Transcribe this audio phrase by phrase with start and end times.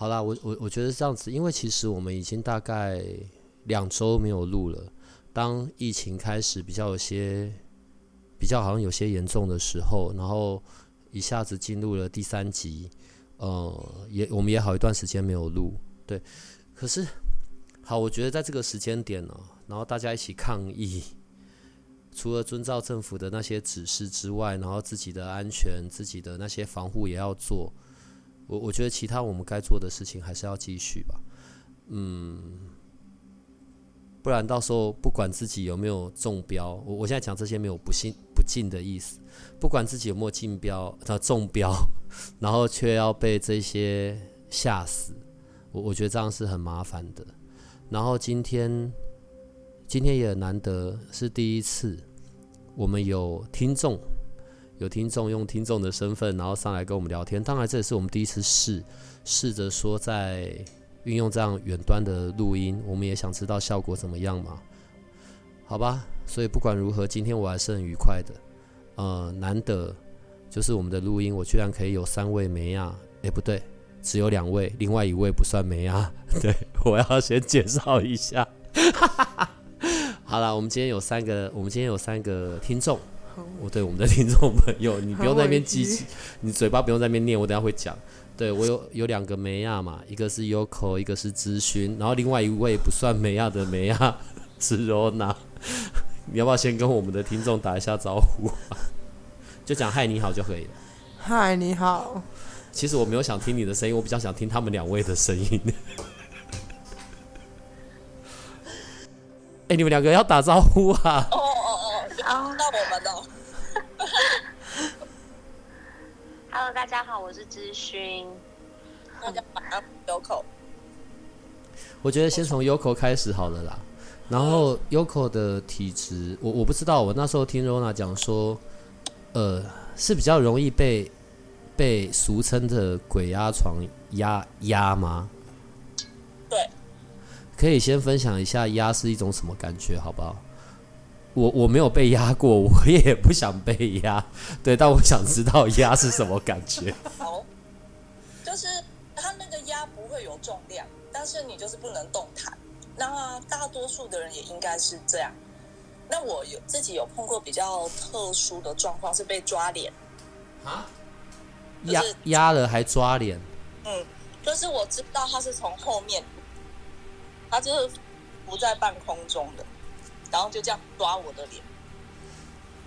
[0.00, 3.04] 好啦，我我我觉得这样子，因为其实我们已经大概
[3.64, 4.90] 两周没有录了。
[5.30, 7.52] 当疫情开始比较有些
[8.38, 10.62] 比较好像有些严重的时候，然后
[11.10, 12.88] 一下子进入了第三集，
[13.36, 15.74] 呃，也我们也好一段时间没有录，
[16.06, 16.22] 对。
[16.74, 17.06] 可是
[17.82, 21.02] 好，我觉得在这个时间点呢，然后大家一起抗议，
[22.10, 27.70] 除了遵照政府的那些指示之外，然后自己的安全、自己的那些防护也要做。
[28.50, 31.14] 我我觉得其他我们该做的事情还是要继续吧，
[31.86, 32.68] 嗯，
[34.24, 39.20] 不然到时候不管自己有没有中标，我我现在讲这些没有不信不敬的意思，
[39.60, 41.72] 不管自己有没有竞标，他中标，
[42.40, 45.14] 然后却要被这些吓死，
[45.70, 47.24] 我我觉得这样是很麻烦的。
[47.88, 48.92] 然后今天
[49.86, 51.96] 今天也难得是第一次，
[52.74, 53.96] 我们有听众。
[54.80, 57.42] 有听众用听众的身份，然后上来跟我们聊天。
[57.42, 58.82] 当然，这也是我们第一次试，
[59.26, 60.50] 试着说在
[61.04, 64.58] 运用这样远端的录音，我们也想知道效果怎么样嘛？
[65.66, 68.34] 好吧，所以不管如何，今天我还是很愉快的。
[68.94, 69.94] 呃，难得
[70.48, 72.90] 就是我们的录音，我居然可以有三位梅亚，
[73.22, 73.62] 哎，不对，
[74.00, 76.10] 只有两位，另外一位不算梅亚。
[76.40, 76.54] 对，
[76.86, 78.48] 我要先介绍一下。
[80.24, 82.98] 好了，我们今天有三个，我们今天有三个听众。
[83.60, 86.04] 我对我们的听众朋友，你不用在那边记，
[86.40, 87.96] 你嘴巴不用在那边念，我等下会讲。
[88.36, 94.16] 对我有有两个梅亚嘛，一个是 Yoko，一个是咨询，然后另外一位不算梅亚的梅亚
[94.58, 95.34] 是 Rona。
[96.32, 98.50] 你要不要先跟我们的听众打一下招呼？
[99.64, 100.70] 就讲嗨你好就可以了。
[101.18, 102.22] 嗨你好。
[102.72, 105.60] 其实我没有想听你的声音，我比较想听他们两位的声音。
[109.68, 111.28] 哎，你们两个要打招呼啊！
[111.30, 111.38] 哦
[112.30, 113.22] 哦哦，好，到我们了。
[116.52, 118.24] Hello，大家好，我是知勋。
[119.20, 120.44] 大家晚安，Yoko。
[122.02, 123.76] 我觉得先从 Yoko 开始好了啦。
[124.28, 128.56] 然后 Yoko 的体质，我我不知道，我那时候听 Rona 讲说，
[129.32, 129.64] 呃，
[129.96, 131.10] 是比较容易被
[131.76, 135.28] 被俗称的鬼压床压压吗？
[136.48, 136.70] 对。
[137.56, 140.36] 可以先分享一下压是一种什么感觉，好不好？
[141.40, 144.22] 我我没有被压过， 我也不想被压，
[144.62, 146.94] 对，但我想知道压是什么感觉。
[147.16, 147.42] 好，
[148.44, 148.66] 就是
[149.16, 152.56] 它那个压不会有重量，但是你就是不能动弹。
[152.96, 155.32] 那大多数的人也应该是这样。
[156.10, 159.90] 那我有自己有碰过比较特殊的状况，是被抓脸
[160.64, 160.86] 啊，
[161.84, 163.40] 压压了还抓脸。
[163.84, 164.04] 嗯，
[164.44, 166.22] 就是我知道他是从后面，
[167.50, 167.90] 他就是
[168.44, 169.64] 不在半空中的。
[170.30, 171.62] 然后就这样抓我的脸。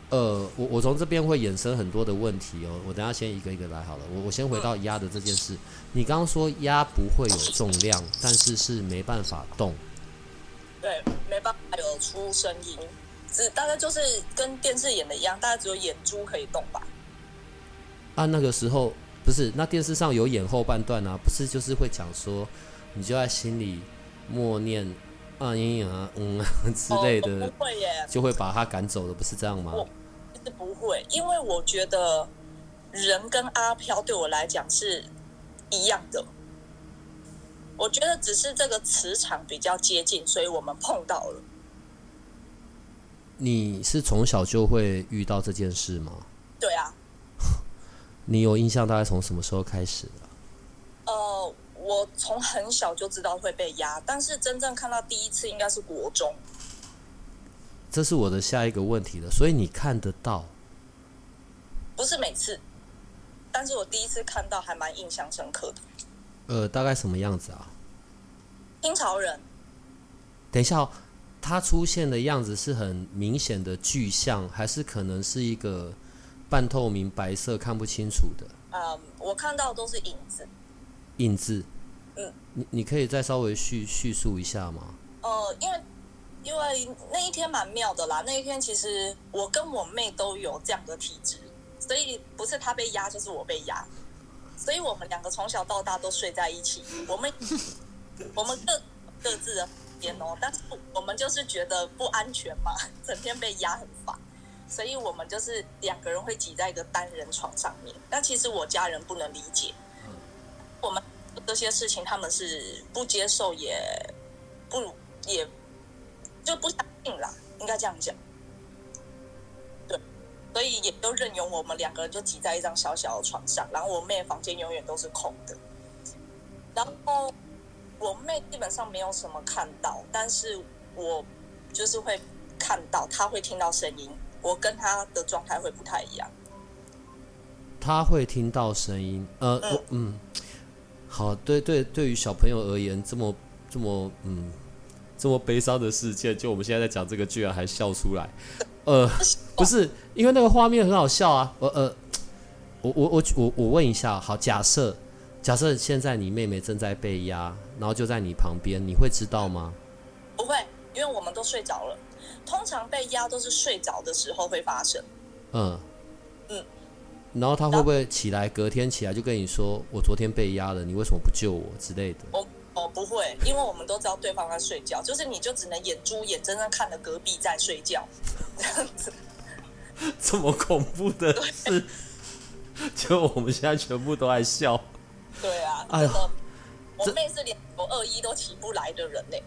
[0.10, 2.80] 呃，我我从这边会衍生很多的问题哦。
[2.88, 4.04] 我等下先一个一个来好了。
[4.14, 5.58] 我我先回到压的这件事。
[5.94, 9.74] 你刚刚说压不会有重量，但是是没办法动。
[10.82, 12.78] 对，没办法有出声音，
[13.32, 14.00] 只大概就是
[14.36, 16.86] 跟电视演的一样，大概只有眼珠可以动吧。
[18.14, 18.94] 啊，那个时候
[19.26, 19.52] 不是？
[19.56, 22.48] 那电视上有演后半段啊，不是就是会讲说，
[22.94, 23.80] 你就在心里
[24.30, 24.94] 默念。
[25.40, 29.74] 啊，阴影啊，嗯 之类的，不会耶，就会把他赶走了，不是这样吗？
[30.44, 32.28] 是不会，因为我觉得
[32.92, 35.06] 人跟阿飘对我来讲是
[35.70, 36.26] 一样的。
[37.78, 41.42] 我觉得只是这个磁场比较接近，所以我们碰到了。
[43.38, 46.12] 你是从小就会遇到这件事吗？
[46.60, 46.94] 对啊。
[48.26, 50.23] 你有印象大概从什么时候开始的？
[51.84, 51.94] 呃。
[51.94, 56.34] 我从很小就知道会被压，但是真正看到第一次应该是国中。
[57.92, 60.46] 这是我的下一个问题了，所以你看得到？
[61.96, 62.60] 不是每次，
[63.52, 65.82] 但是我第一次看到还蛮印象深刻的。
[66.48, 67.68] 呃，大概什么样子啊？
[68.82, 69.40] 清朝人。
[70.52, 70.90] 等一下，
[71.42, 75.94] 他出现的样子是很明显的具象，还是可能是一个
[76.50, 78.48] 半透明白色看不清楚的？
[78.72, 80.48] 嗯，我看到都是影子。
[81.18, 81.64] 影子。
[82.16, 84.94] 嗯，你你可以再稍微叙叙述一下吗？
[85.22, 85.82] 呃，因为
[86.44, 88.24] 因为那一天蛮妙的啦。
[88.26, 91.40] 那一天其实我跟我妹都有这样的体质，
[91.80, 93.86] 所以不是她被压就是我被压。
[94.58, 96.84] 所以我们两个从小到大都睡在一起。
[97.08, 97.34] 我们
[98.36, 98.82] 我们各
[99.22, 99.68] 各自的
[100.00, 100.60] 间哦，但是
[100.94, 102.72] 我们就是觉得不安全嘛，
[103.06, 104.16] 整天被压很烦，
[104.70, 107.94] 所以我们就是两个人会挤在一个单人床上面。
[108.10, 109.74] 但其实我家人不能理解，
[110.80, 111.02] 我们
[111.46, 113.78] 这些事情他们是不接受，也
[114.70, 114.94] 不
[115.28, 115.48] 也
[116.44, 118.16] 就不相信啦，应该这样讲。
[119.88, 120.00] 对，
[120.54, 125.58] 所以也都任由我们两个人就挤在一张小小的床上，然后我妹房间永远都是空的，
[126.76, 127.34] 然后。
[128.00, 130.62] 我妹基本上没有什么看到，但是
[130.94, 131.24] 我
[131.72, 132.20] 就是会
[132.60, 134.12] 看到，她会听到声音。
[134.42, 136.30] 我跟她的状态会不太一样。
[137.80, 140.20] 她会听到声音，呃，嗯，
[141.16, 143.36] 好，对对，对于小朋友而言，这么
[143.70, 144.52] 这么嗯
[145.16, 148.28] 这么悲伤的事件，就我们现在在讲这个，居然还笑出来，
[148.86, 149.08] 呃，
[149.56, 151.54] 不是，因为那个画面很好笑啊。
[151.60, 151.96] 呃呃，
[152.82, 154.96] 我我我我我问一下，好，假设。
[155.44, 159.74] 假设现在你妹妹正在被压，然后就在你旁边，你会知道吗？
[160.38, 160.56] 不会，
[160.96, 161.98] 因为我们都睡着了。
[162.46, 165.04] 通常被压都是睡着的时候会发生。
[165.52, 165.78] 嗯
[166.48, 166.66] 嗯，
[167.34, 168.48] 然后他会不会起来？
[168.48, 172.20] 隔天起来就跟你说：“我昨天被压了，你为什么不救我？”之类的。
[172.32, 172.46] 哦
[172.76, 178.08] 哦，不会，因为我们都知道对方在睡觉，就是你就只能眼珠眼睁睁看着隔壁在睡觉，
[178.58, 179.14] 这样子。
[180.20, 181.86] 这么恐怖的事，
[182.96, 184.80] 就我们现在全部都在笑。
[185.40, 186.12] 对啊，哎呀，
[186.98, 189.38] 我妹是连我二一都起不来的人呢。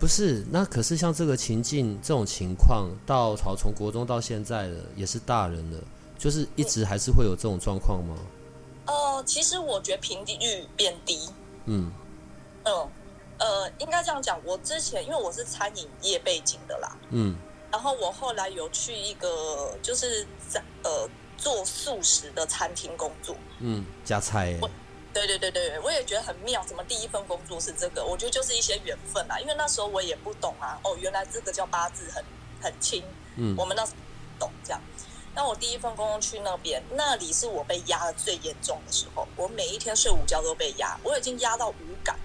[0.00, 5.78] 不是，那可是像这个情境这种情况，到好从国中到现在了，也是大人了，
[6.18, 8.16] 就是一直还是会有这种状况吗？
[8.86, 11.28] 呃，其实我觉得频率变低。
[11.66, 11.90] 嗯
[12.64, 12.88] 嗯
[13.38, 17.36] 呃，应该这样讲，我之前因为我是餐饮业背景的啦，嗯，
[17.70, 24.58] 然后我后来有去一个就是在呃做素食的餐厅工作，嗯，加菜。
[25.12, 26.64] 对对对对，我也觉得很妙。
[26.66, 28.04] 怎么第一份工作是这个？
[28.04, 29.38] 我觉得就是一些缘分啦。
[29.38, 30.76] 因为那时候我也不懂啊。
[30.82, 32.24] 哦，原来这个叫八字很
[32.60, 33.00] 很轻。
[33.36, 33.86] 嗯，我们那
[35.34, 35.44] 样。
[35.44, 39.26] 那我第一份工作去那边，那里是我被压的最严重的时候。
[39.36, 42.16] 我每一天睡午觉都被压，我已经压到无感。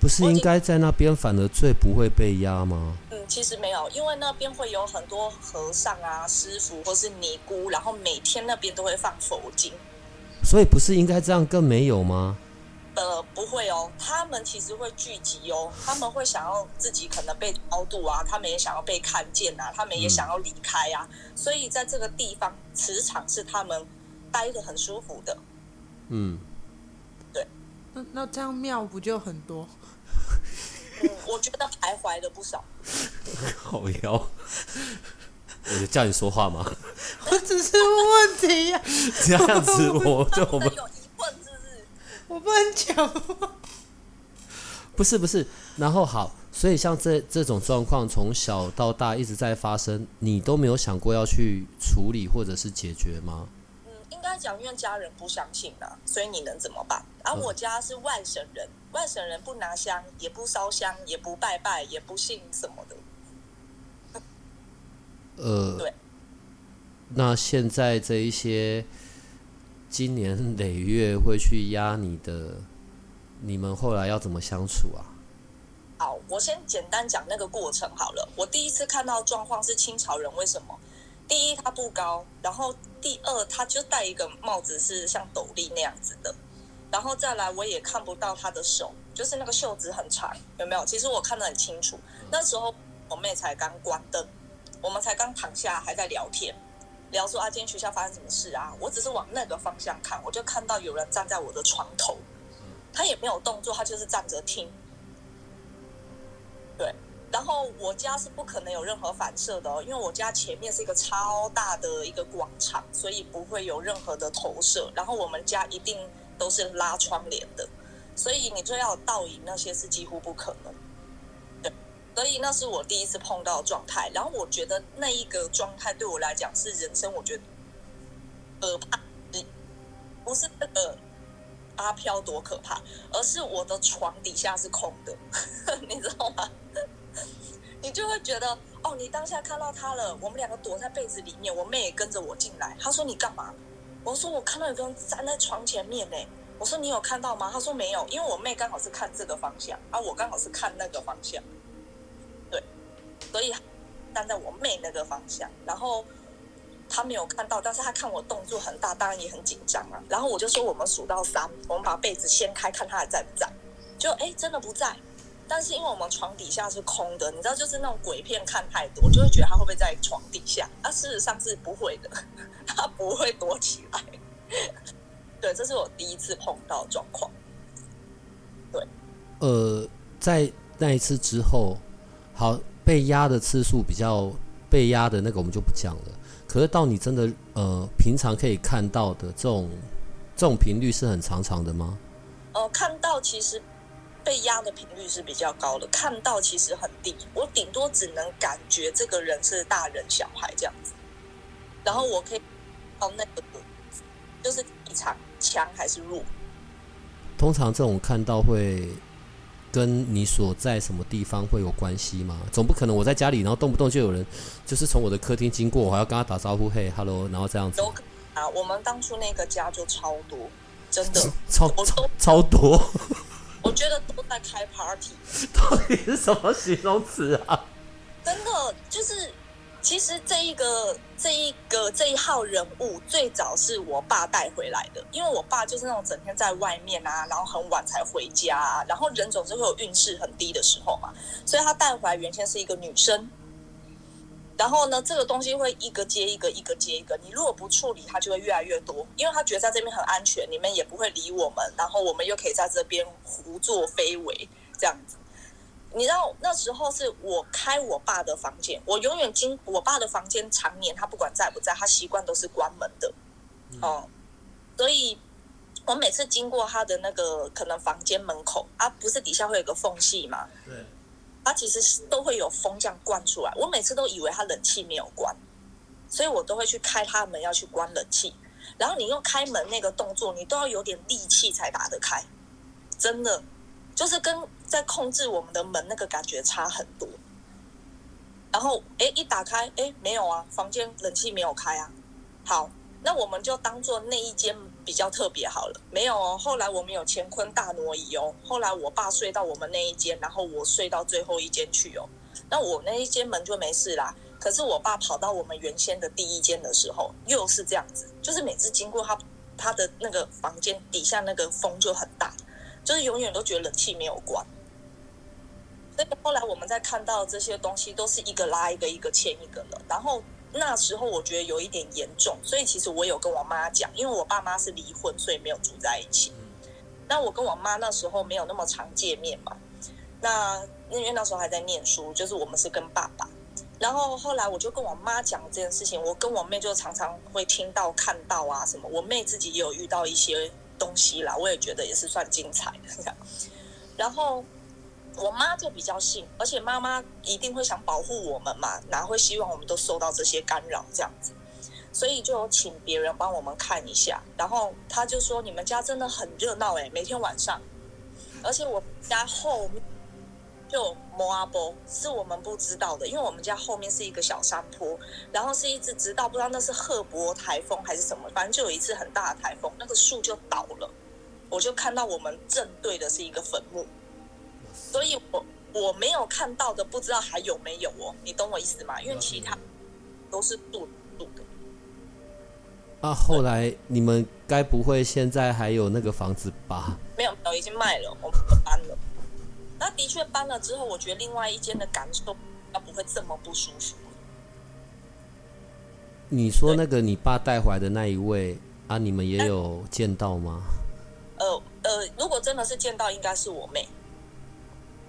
[0.00, 2.96] 不是应该在那边反而最不会被压吗？
[3.10, 9.72] 嗯，其实没有，因为那边会有很多和尚啊、师傅或是尼姑，然后每天那边都会放佛经。
[10.42, 12.36] 所以不是应该这样更没有吗？
[12.96, 23.84] 呃，不会哦，他们其实会聚集哦，他们会想要自己可能被超度啊，他们也想要被看见啊，他们也想要离开啊，所以在这个地方磁场是他们
[24.30, 25.36] 待的很舒服的。
[26.08, 26.38] 嗯，
[27.32, 27.46] 对。
[27.94, 29.68] 那那这样庙不就很多？
[31.02, 32.62] 嗯， 我觉得徘徊了不少。
[33.60, 34.28] 好妖。
[35.66, 36.62] 我就叫你说话吗？
[37.30, 38.80] 我只是问题呀。
[39.24, 40.88] 这样子，我就我们有？
[42.34, 43.22] 我不能讲。
[44.96, 45.46] 不是不是，
[45.76, 53.46] 然后好，所以像这这种状况从小到大一直在发生，你都没有想过要去处理或者是解决吗？
[53.86, 57.04] 嗯，应该讲，因为家人不相信啊，所以你能怎么办？
[57.22, 62.96] 而我家是外省人，外省人不拿香，也不烧香，也不拜拜，也不信什么的。
[65.36, 65.92] 呃，对。
[67.16, 68.84] 那现在这一些
[69.94, 72.56] 今年累月会去压你的，
[73.42, 75.06] 你们后来要怎么相处啊？
[75.98, 78.28] 好，我先简单讲那个过程好了。
[78.34, 80.76] 我第一次看到状况是清朝人，为什么？
[81.28, 86.34] 第一，他不高；然后第二，他就戴一个帽子是像斗笠那样子的；
[86.90, 90.84] 然后再来，我也看不到他的手，就是那个袖子很长，有没有？
[90.84, 91.96] 其实我看得很清楚。
[92.32, 92.74] 那时候
[93.08, 94.26] 我妹才刚关灯。
[94.82, 96.52] 我们才刚躺下，还在聊天，
[97.10, 98.74] 聊说啊，今天学校发生什么事啊？
[98.80, 102.16] 我只是往那个方向看，我就看到有人站在我的床头，
[102.92, 104.68] 他也没有动作，他就是站着听。
[106.76, 106.92] 对，
[107.30, 114.90] 然后我家是不可能有任何反射的哦，因为我家前面是一个超大的一个广场，所以不会有任何的投射。
[114.94, 115.96] 然后我们家一定
[116.36, 117.68] 都是拉窗帘的，
[118.16, 120.74] 所以你就要倒影那些是几乎不可能。
[122.14, 127.42] 所以那是我第一次碰到状态，然后我觉得那一个状态对我来讲是人生，我觉得
[128.60, 129.00] 可怕，
[130.24, 130.96] 不是那个
[131.76, 132.80] 阿飘多可怕，
[133.12, 135.16] 而是我的床底下是空的，
[135.88, 136.48] 你知道吗？
[137.82, 142.76] 你就会觉得哦，你当下看到他了，我们两个躲在被子里面，我妹也跟着我进来。
[142.80, 143.52] 他说你干嘛？
[144.02, 146.16] 我说我看到有个人站在床前面呢。
[146.56, 147.50] 我说你有看到吗？
[147.52, 151.42] 他说没有，因为我妹刚好是看这个方向，而我刚好是看那个方向。
[153.32, 153.52] 所以
[154.14, 156.04] 站在我妹那个方向，然后
[156.88, 160.02] 他没有看到，但是他看我动作很大，当然也很紧张啊。
[160.08, 163.50] 然后我就说我们数到三，我们把被子掀开，看他还在不在。
[163.98, 164.94] 就哎，真的不在。
[165.46, 170.68] 但是因为我们床底下是空的，你知道，就是那种鬼片看太多，就会觉得他会不会在床底下？
[170.82, 172.08] 啊，事实上是不会的，
[172.66, 174.02] 他不会躲起来。
[175.42, 177.30] 对，这是我第一次碰到状况。
[178.72, 178.86] 对，
[179.40, 179.86] 呃，
[180.18, 181.76] 在那一次之后，
[182.34, 184.30] 好被压的次数比较
[184.68, 186.02] 被压的那个我们就不讲了。
[186.46, 189.70] 可是到你真的呃平常可以看到的这种
[190.36, 191.98] 这种频率是很常常的吗？
[192.52, 193.60] 呃，看到其实。
[194.24, 200.94] 被压的频率是比较高的，看到其实很低，我顶多只能感觉这个人是大人小孩这样子，
[201.84, 202.40] 然后我可以
[202.98, 203.42] 到那个
[204.42, 206.22] 就是一场强还是弱。
[207.36, 208.88] 通常这种看到会
[209.74, 212.38] 跟你所在什么地方会有关系吗？
[212.52, 214.24] 总不可能我在家里，然后动不动就有人
[214.64, 217.82] 就是从我的客厅经过，我还要跟他打招呼，嘿，hello，然后这样子。
[218.34, 220.38] 啊，我们当初那个家就超多，
[220.92, 222.80] 真的超超超多。
[223.62, 225.10] 我觉得都在开 party，
[225.52, 227.64] 到底是什么形容词啊？
[228.24, 229.32] 真的就是，
[229.84, 241.12] 其实这一个这一个这一号人物最早是我爸带回来的，因为我爸就是那种整天在外面啊，然后很晚才回家，啊然后人总是会有运势很低的时候嘛，
[241.44, 243.30] 所以他带回来原先是一个女生。
[244.56, 247.18] 然后呢，这个东西会一个接一个，一个接一个。
[247.22, 254.48] 你如果不处理，它就会越来越多，因为他觉得在这边很安全，你们也不会理我们，然后我们又可以在这边胡作非为
[254.78, 255.16] 这样子。
[255.94, 263.12] 你知道那时候是我开我爸的房间，我永远经我爸的房间，常年他不管在不在，他习惯都是关门的
[263.80, 264.08] 哦。
[264.76, 265.16] 所以
[265.86, 270.48] 我每次经过他的那个可能房间门口啊，不是底下会有个缝隙嘛？
[270.66, 270.84] 对。
[271.44, 275.36] 它其实是都会有风这样灌出来，我每次都以为他冷气没有关，
[276.08, 278.34] 所以我都会去开它门要去关冷气。
[278.78, 282.24] 然后你用开门那个动作，你都要有点力气才打得开，
[282.98, 283.42] 真的
[283.94, 284.36] 就是跟
[284.66, 287.08] 在控制我们的门那个感觉差很多。
[288.52, 291.90] 然后哎，一打开哎，没有啊，房间冷气没有开啊。
[292.44, 292.70] 好，
[293.02, 294.56] 那我们就当做那一间。
[294.84, 296.36] 比较特别好了，没有哦。
[296.36, 298.34] 后来我们有乾坤大挪移哦。
[298.44, 302.06] 后来我爸睡到我们那一间，然后我睡到最后一间去哦。
[302.50, 304.14] 那我那一间门就没事啦。
[304.38, 309.18] 可是我爸跑到我们原先的第一间的时候，又是这样子，就是每次经过他
[309.56, 312.30] 他的那个房间底下那个风就很大，
[312.84, 314.44] 就是永远都觉得冷气没有关。
[315.96, 320.22] 所以后来我们在看到这些东西，都是一个拉一个，一个牵一个了，然后。
[320.56, 326.32] 那时候我觉得有一点严重，所以其实我有跟我妈讲，因为我爸妈是离婚，所以没有住在一起。
[327.08, 329.56] 那我跟我妈那时候没有那么常见面嘛。
[330.20, 333.28] 那因为那时候还在念书，就是我们是跟爸爸。
[333.80, 338.88] 然后后来我就跟我妈讲这件事情，我跟我妹就常常会听到、看到啊什么。
[338.88, 343.14] 我妹自己也有遇到一些东西啦，我也觉得也是算精彩的。
[343.96, 344.44] 然后。
[345.16, 351.30] 我妈就比较信，而且妈妈一定会想保护我们嘛，哪会希望我们都受到这些干扰这样子？
[351.92, 354.20] 所以就请别人帮我们看一下。
[354.36, 357.62] 然后他就说：“你们家真的很热闹诶，每天晚上，
[358.42, 359.80] 而且我家后面
[360.74, 364.98] 就摩阿波是我们不知道的，因为我们家后面是一个小山坡，
[365.30, 370.90] 然后是一直直到不知道那是赫伯台风还是什么，反正就有一次很大的台风，那个树就倒了，
[371.48, 373.86] 我就看到我们正对的是一个坟墓。”
[374.74, 379.00] 所以，我我没有看到的，不知道还有没有哦，你懂我意思吗？
[379.00, 379.56] 因为其他
[380.28, 381.42] 都是住住的。
[383.00, 386.98] 啊，后来你们该不会现在还有那个房子吧？
[387.16, 388.98] 没有，没有，已经卖了，我们搬了。
[389.84, 392.34] 那的确搬了之后，我觉得另外一间的感受，
[392.72, 393.94] 他不会这么不舒服。
[396.30, 398.56] 你说那个你爸带回来的那一位
[398.88, 400.62] 啊，你们也有见到吗？
[401.36, 403.86] 呃呃，如果真的是见到，应该是我妹。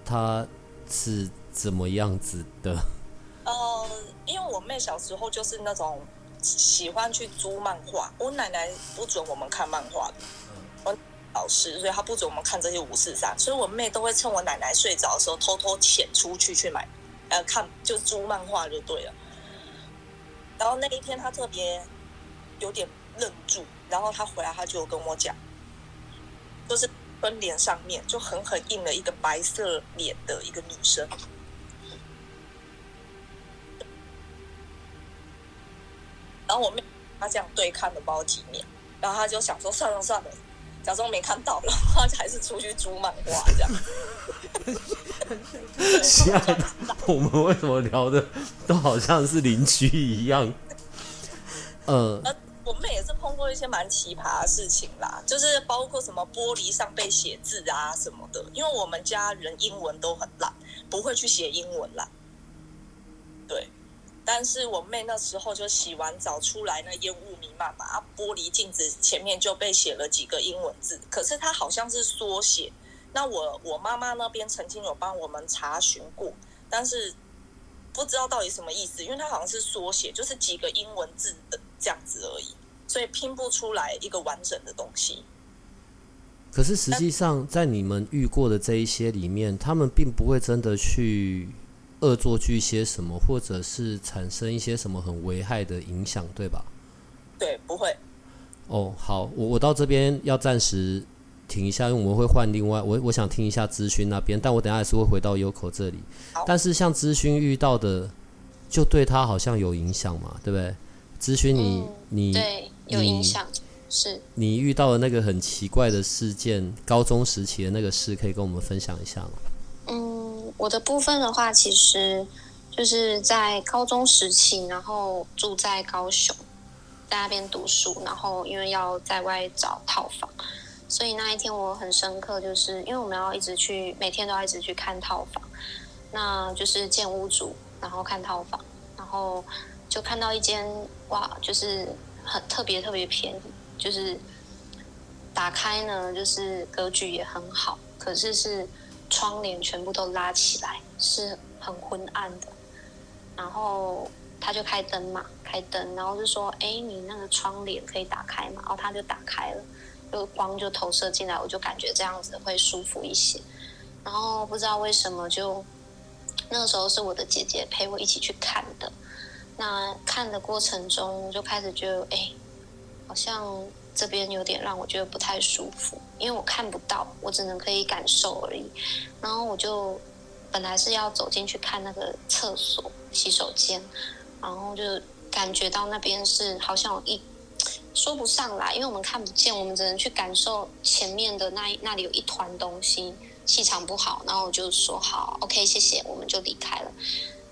[0.04, 0.46] 她
[0.90, 2.78] 是怎么样子的？
[3.46, 3.90] 呃，
[4.26, 6.02] 因为我妹小时候就是那种
[6.42, 10.16] 喜欢去租漫画，我奶奶不准我们看漫画的，
[10.84, 10.98] 我
[11.36, 16.88] 老师，所以他不准我们看这些五四三，所以我妹都会趁我奶奶睡着的时候偷偷潜出去去买，
[17.30, 19.14] 呃，看就租漫画就对了。
[20.58, 21.86] 然后那一天她特别
[22.60, 22.90] 有点
[23.20, 25.36] 愣住，然后她回来，她就跟我讲，
[26.68, 26.90] 就是。
[27.22, 31.08] 分脸上面就狠狠印了一个白色脸的一个女生，
[36.46, 36.84] 然后我妹
[37.20, 38.64] 她这样对看了包几面，
[39.02, 40.30] 然后她就想说算了算了，
[40.86, 43.72] 假装没看到，然后还是出去租漫画这样。
[46.04, 46.66] 亲爱的，
[47.08, 48.24] 我们为什么聊的
[48.68, 50.54] 都好像是邻居一样？
[51.88, 52.22] 呃，
[52.64, 58.46] 我们也是碰过一些蛮奇葩的事情啦，就是包括什么玻璃上被写字啊什么的。
[58.54, 60.54] 因为我们家人英文都很烂，
[60.90, 62.08] 不会去写英文啦。
[63.48, 63.68] 对，
[64.26, 72.72] 但是我妹那时候就洗完澡出来，那烟雾弥漫嘛，啊，玻璃镜子前面就被写了几个英文字，可是它好像是缩写。
[73.14, 76.34] 那我我妈妈那边曾经有帮我们查询过，
[76.70, 77.14] 但是
[77.94, 82.56] 不知道到底什么意思，因为它好像是缩写，就是几个英文字的这样子而已，
[82.88, 85.24] 所以拼不出来一个完整的东西。
[86.52, 91.50] 可是实际上，在你们遇过的这一些里面，他们并不会真的去
[92.02, 96.64] 恶作剧些什么，或者是产生一些什么很危害的影响，对吧？
[97.40, 97.96] 对，不会。
[98.68, 101.04] 哦，好，我我到这边要暂时
[101.48, 106.00] 停一下，因为我们会换另外，我我想听一下咨询那边，但我等下还是会回到优口这里。
[106.46, 108.10] 但是像咨询遇到的，
[108.70, 110.76] 就对他好像有影响嘛，对不对？
[111.22, 113.46] 咨询你你对有影响。
[113.88, 119.30] 是你遇到的那个很奇怪的事件，高中时期的那个事，可以跟我们分享一下吗？
[120.66, 122.26] 我的部分的话，其实
[122.72, 126.36] 就是在高中时期，然后住在高雄，
[127.08, 130.28] 在那边读书，然后因为要在外找套房，
[130.90, 135.44] 所以那一天我很深刻，就是因为我们要一直去，每天都要一直去看套房，
[136.12, 138.60] 那就是见屋主，然后看套房，
[138.98, 139.46] 然后
[139.88, 140.68] 就看到一间
[141.10, 141.88] 哇，就是
[142.24, 143.40] 很特别特别便宜。
[143.78, 144.20] 就是
[145.32, 148.68] 打开呢，就是格局也很好，可是是
[149.10, 152.48] 窗帘全部都拉起来，是很昏暗的。
[153.36, 154.10] 然后
[154.40, 159.64] 他就开灯嘛，开灯，然后就说：“哎，你那个窗帘可以打开嘛？”然后他就打开了，
[160.12, 163.40] 就光就投射进来，我就感觉这样子会舒服一些。
[164.04, 165.64] 然后不知道为什么，就
[166.50, 168.92] 那个时候是我的姐姐陪我一起去看的。
[169.58, 172.32] 那看的过程中，我就开始觉得哎。
[173.08, 173.64] 好像
[173.96, 178.70] 这边有点让我觉得不太舒服，因为我看不到，我只能可以感受而已。
[179.22, 180.00] 然后我就
[180.52, 183.82] 本来是要走进去看那个厕所、洗手间，
[184.42, 184.84] 然后就
[185.32, 187.22] 感觉到那边是好像有一
[187.96, 194.22] 说不上来，因为我们看不见，我们只能去感受前面的那那里有一团东西，气场不好。
[194.28, 196.92] 然后我就说好，OK，谢谢，我们就离开了。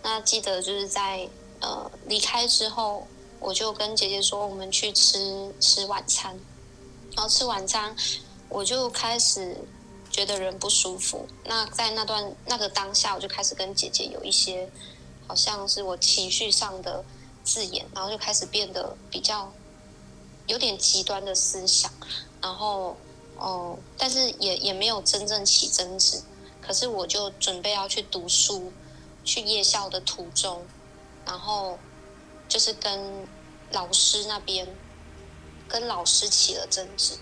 [0.01, 1.25] 那记得就是在
[1.61, 3.07] 呃离开之后。
[3.43, 6.39] 我就跟姐姐说，我们去吃吃晚餐。
[7.13, 7.95] 然后吃晚餐，
[8.47, 9.55] 我就开始
[10.09, 11.27] 觉得人不舒服。
[11.43, 14.67] 那在那段那个当下，我就开始跟姐姐有一些，
[15.27, 17.03] 好像是我情绪上的
[17.43, 19.51] 字眼，然后就开始变得比较
[20.47, 21.91] 有点极端的思想。
[22.41, 22.95] 然后，
[23.37, 26.19] 哦，但是也也没有真正起争执。
[26.61, 28.71] 可是我就准备要去读书，
[29.25, 30.65] 去夜校的途中，
[31.25, 31.77] 然后。
[32.53, 33.27] 就是跟
[33.71, 34.67] 老师那边，
[35.67, 37.15] 跟老师起了争执，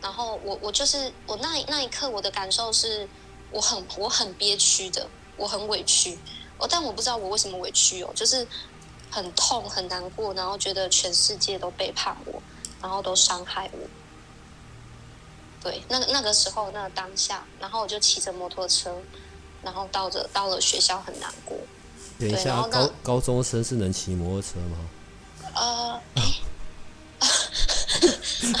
[0.00, 3.06] 然后我我就是我那那一刻我的感受是，
[3.50, 5.06] 我很我很憋屈的，
[5.36, 6.18] 我很委屈，
[6.56, 8.48] 哦，但我不知道我为什么委屈哦，就是
[9.10, 12.42] 很痛很难过，然后觉得全世界都背叛我，
[12.80, 13.78] 然后都伤害我，
[15.60, 18.96] 对，那那个时候那个当下，然后我就骑着摩托车，
[19.62, 21.58] 然后到着到了学校很难过。
[22.18, 24.78] 等一下，高高中生是能骑摩托车吗？
[25.54, 26.00] 呃，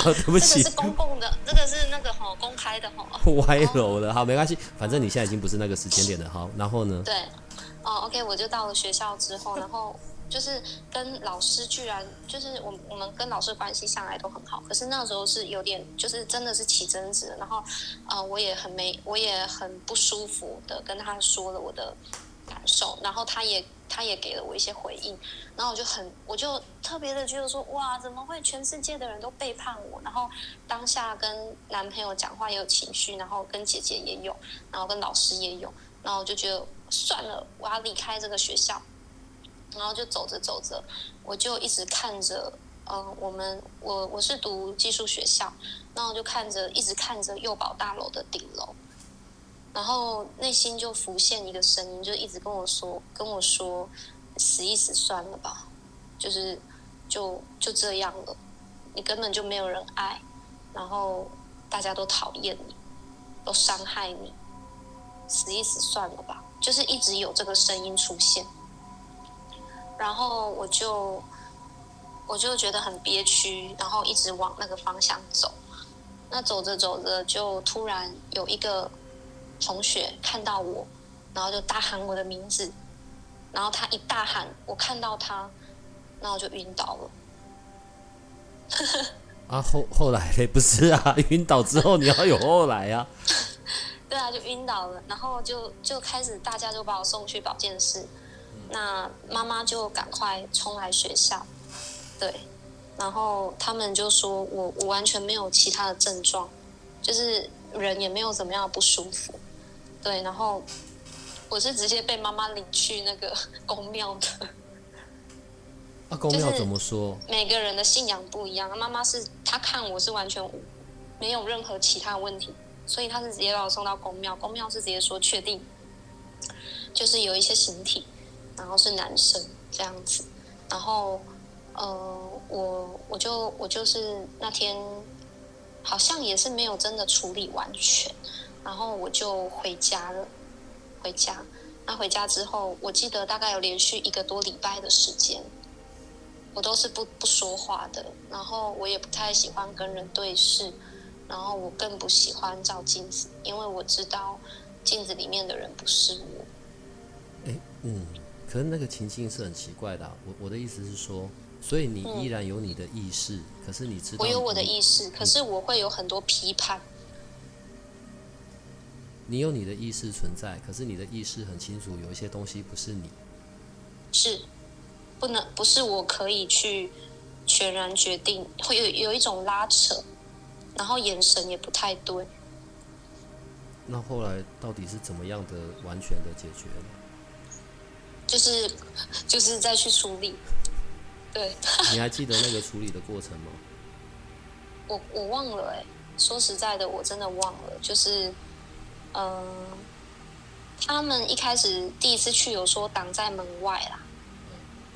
[0.14, 3.32] 对不 起，这个是公共的，这个是那个吼公开的吼。
[3.46, 7.02] 歪楼了，好，没关系，反正你现在已经不是那个时间点了，好，然后呢？
[7.04, 7.14] 对，
[7.82, 10.62] 哦，OK，我就到了学校之后，然后就是
[10.92, 17.62] 跟老师居然就是我我们跟老师关系向来都很好，可是那时候是有点就是真的是起争执，然后
[18.08, 21.94] 呃我也很没我也很不舒服的跟他说了我的。
[22.46, 25.18] 感受，然后他也他也给了我一些回应，
[25.56, 30.00] 然后我就很我就特别的觉得说哇，怎么会全世界的人都背叛我？
[30.02, 30.28] 然后
[30.66, 34.34] 当下跟男朋友讲话也有情绪，然后跟姐姐也有，
[34.70, 38.80] 然后跟老师也有，然后我就觉得算了，我要离开这个学校，
[39.76, 40.82] 然后就走着走着，
[41.22, 42.52] 我就一直看着，
[42.90, 45.52] 嗯，我们我我是读技术学校，
[45.94, 48.74] 然后就看着一直看着幼保大楼的顶楼。
[49.74, 53.88] 然后内心就浮现一个声音，就一直跟我说：“跟我说，
[54.36, 55.66] 死一死算了吧，
[56.18, 56.60] 就是
[57.08, 58.36] 就就这样了，
[58.94, 60.20] 你根本就没有人爱，
[60.74, 61.26] 然后
[61.70, 62.76] 大家都讨厌你，
[63.46, 64.30] 都伤害你，
[65.26, 68.44] 死一死算了吧。”就是一直有这个声音出现，
[69.96, 71.22] 然后我就
[72.26, 75.50] 我就觉得很憋屈，然后一直往那个方向走。
[76.28, 78.90] 那走着走着，就突然有一个。
[79.64, 80.86] 同学看到我，
[81.32, 82.70] 然后就大喊我的名字，
[83.52, 85.48] 然后他一大喊，我看到他，
[86.20, 87.10] 然后就晕倒了。
[89.48, 93.06] 啊，后后来嘞，不是啊， 晕倒之后你要有后来啊。
[94.08, 98.06] 对啊，就晕倒了，然后就就开始大家就把我送去保健室，
[98.70, 101.46] 那妈妈就赶快冲来学校，
[102.18, 102.34] 对，
[102.98, 106.46] 然后他们就说我我完全没有其他的症状，
[107.00, 109.38] 就是人也没有怎么样不舒服，
[110.02, 110.62] 对，然后
[111.48, 113.32] 我是直接被妈妈领去那个
[113.66, 114.48] 公庙的，
[116.08, 117.16] 啊，公庙怎么说？
[117.28, 120.42] 每个人的信仰不一样，妈妈是她看我是完全
[121.20, 122.52] 没有任何其他问题，
[122.86, 125.64] 所以她是直接把我送到公庙，公庙是直接说确定，
[126.92, 128.04] 就是有一些形体，
[128.56, 130.24] 然后是男生这样子，
[130.68, 131.20] 然后
[131.74, 134.76] 呃，我我就我就是那天
[135.82, 138.12] 好像也是没有真的处理完全，
[138.64, 140.26] 然后我就回家了，
[141.02, 141.42] 回家。
[141.84, 145.42] 那回家之后，我记得大概有连续一个多礼拜的时间，
[146.54, 150.72] 我都是不不说话的，然后我也不太喜欢跟人对视，
[151.26, 154.38] 然后我更不喜欢照镜子，因为我知道
[154.84, 156.44] 镜子里面的人不是我。
[157.50, 158.06] 哎，嗯，
[158.48, 161.28] 可是那个情境是很奇怪的啊、我我的意思是说，
[161.60, 166.80] 所以你依然有你的意识，可是你知道我有我的意识，可是我会有很多批判。
[169.32, 173.08] 你有你的意识存在，可是你的意识很清楚，有一些东西不是你。
[174.12, 174.42] 是
[175.18, 176.92] 不能不是我可以去
[177.46, 180.04] 全然决定，会有有一种拉扯，
[180.76, 182.26] 然后眼神也不太对。
[183.86, 186.84] 那后来到底是怎么样的完全的解决呢？
[188.26, 188.70] 就是
[189.26, 190.34] 就是再去处理。
[191.32, 191.56] 对
[191.90, 193.46] 你还 记得那个处理的过程吗？
[194.88, 195.82] 我我忘了哎、
[196.18, 197.72] 说实在的，我真的忘了。
[197.80, 198.34] 就是嗯、
[199.12, 199.44] 呃
[200.84, 204.00] 他们一开始第一次去有说挡在门外啦，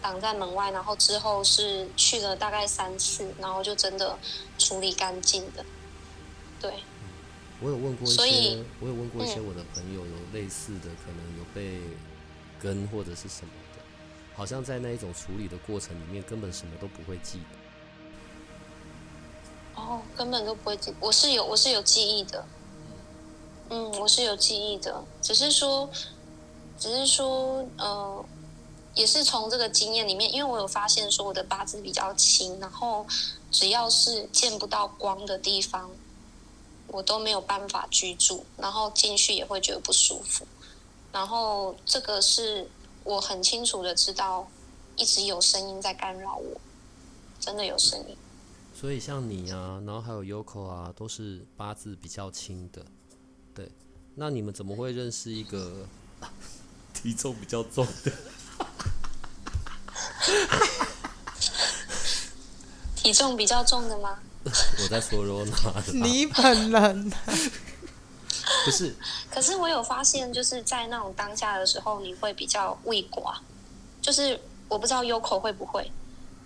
[0.03, 4.19] 挡在门外，然后之后是去了大概三次，然后就真的
[4.59, 5.65] 处理干净的。
[6.61, 6.83] 对，
[7.61, 11.81] 我有问过一些，我有问过一些嗯我的朋友，有类似的，可能有被
[12.61, 13.83] 跟或者是什么的，
[14.35, 17.45] 好像在那一种处理的过程里面，根本什么都不会记得。
[19.81, 22.45] 哦，根本都不会记，我是有我是有记忆的，
[23.69, 25.89] 嗯，我是有记忆的，只是说，
[26.79, 28.25] 只是说，呃，
[28.95, 33.05] 也是从这个经验里面，因为我有发现说我的八字比较轻，然后
[33.51, 35.91] 只要是见不到光的地方，
[36.87, 40.47] 我都没有办法居住，然后进去也会觉得不舒服，
[41.11, 42.71] 然后这个是
[43.03, 44.47] 我很清楚的知道，
[44.95, 46.61] 一直有声音在干扰我，
[47.41, 48.17] 真的有声音。
[48.73, 52.85] 所以像你啊，然后还有 Yoko 啊，都是八字比较轻的，
[53.57, 53.69] 对。
[54.15, 55.89] 那你们怎么会认识一个
[56.95, 58.13] 体重比较重的？
[62.95, 64.19] 体重比较重的吗？
[64.47, 67.11] 我在说 Rona，啦你本人
[68.65, 68.95] 不是
[69.31, 73.37] 可是我有发现，就是在那种当下的时候，你会比较畏寡，
[74.01, 75.91] 就是我不知道 Yoko 会不会，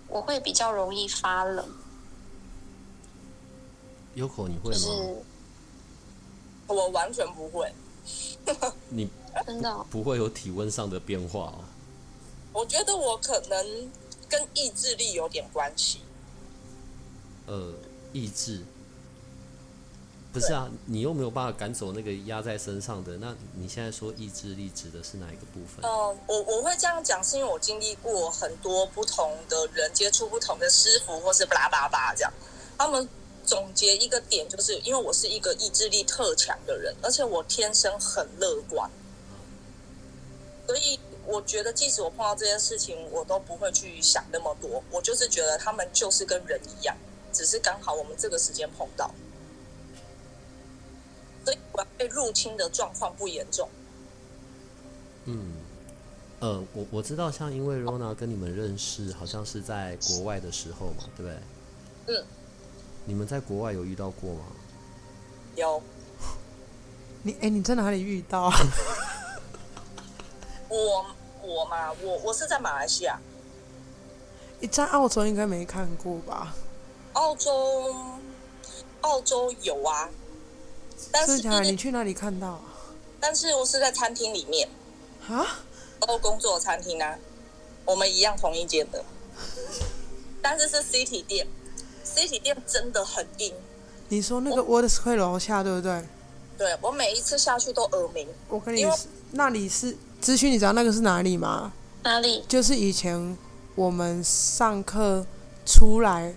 [0.07, 1.65] 我会比较容易发冷
[4.15, 4.93] ，Yoko，你会就是吗？
[6.71, 7.71] 我完全不会。
[8.89, 9.07] 你
[9.45, 11.63] 真的哦、不会有体温上的变化哦。
[12.53, 13.91] 我觉得我可能
[14.27, 16.01] 跟意志力有点关系。
[17.45, 17.73] 呃，
[18.13, 18.63] 意志。
[20.33, 25.83] 不是啊，你又没有办法赶走那个压在身上的，那你现在说意志力指的是哪一个部分？
[25.83, 32.31] 嗯，我我会这样讲，是因为我经历过很多不同的人，接触不同的师傅，或是巴拉巴拉巴拉这样。
[32.77, 33.07] 他们
[33.51, 38.89] 总结一个点，就是因为我是一个意志力特强的人，而且我天生很乐观，
[40.65, 44.81] 所以我觉得即使我碰到这件事情，我都不会去想那么多。
[44.89, 46.95] 我就是觉得他们就是跟人一样，
[47.33, 49.13] 只是刚好我们这个时间碰到，
[51.43, 53.67] 所以我被入侵的状况不严重。
[55.25, 55.55] 嗯，
[56.39, 62.15] 呃，我我知道，像因为 Rona 跟你们认识，好像是在国外的时候嘛，对不对？
[62.15, 62.25] 嗯。
[63.05, 64.41] 你们在国外有遇到过吗？
[65.55, 65.81] 有
[67.23, 68.53] 你哎、你在哪里遇到 啊？
[70.69, 71.05] 我
[71.43, 73.19] 我嘛，我我是在马来西亚，
[74.59, 76.53] 你在澳洲应该没看过吧？
[77.13, 77.93] 澳洲，
[79.01, 80.09] 澳洲有啊，
[81.11, 81.61] 但是假的？
[81.61, 82.61] 你去哪里看到啊？
[83.19, 84.69] 但是我是在餐厅里面，
[85.27, 85.45] 啊？
[85.99, 87.19] 都工作的餐厅啊，
[87.85, 89.03] 我们一样同一间的，
[90.41, 91.45] 但是是 City 店
[92.15, 93.53] ，City 店真的很硬，
[94.09, 96.03] 你说那个 World Square 楼下对不对？
[96.57, 98.85] 对我每一次下去都耳鸣，我跟你
[99.31, 101.73] 那里是资讯，你知道那个是哪里吗？
[102.03, 102.43] 哪里？
[102.47, 103.37] 就是以前
[103.73, 105.25] 我们上课
[105.65, 106.35] 出来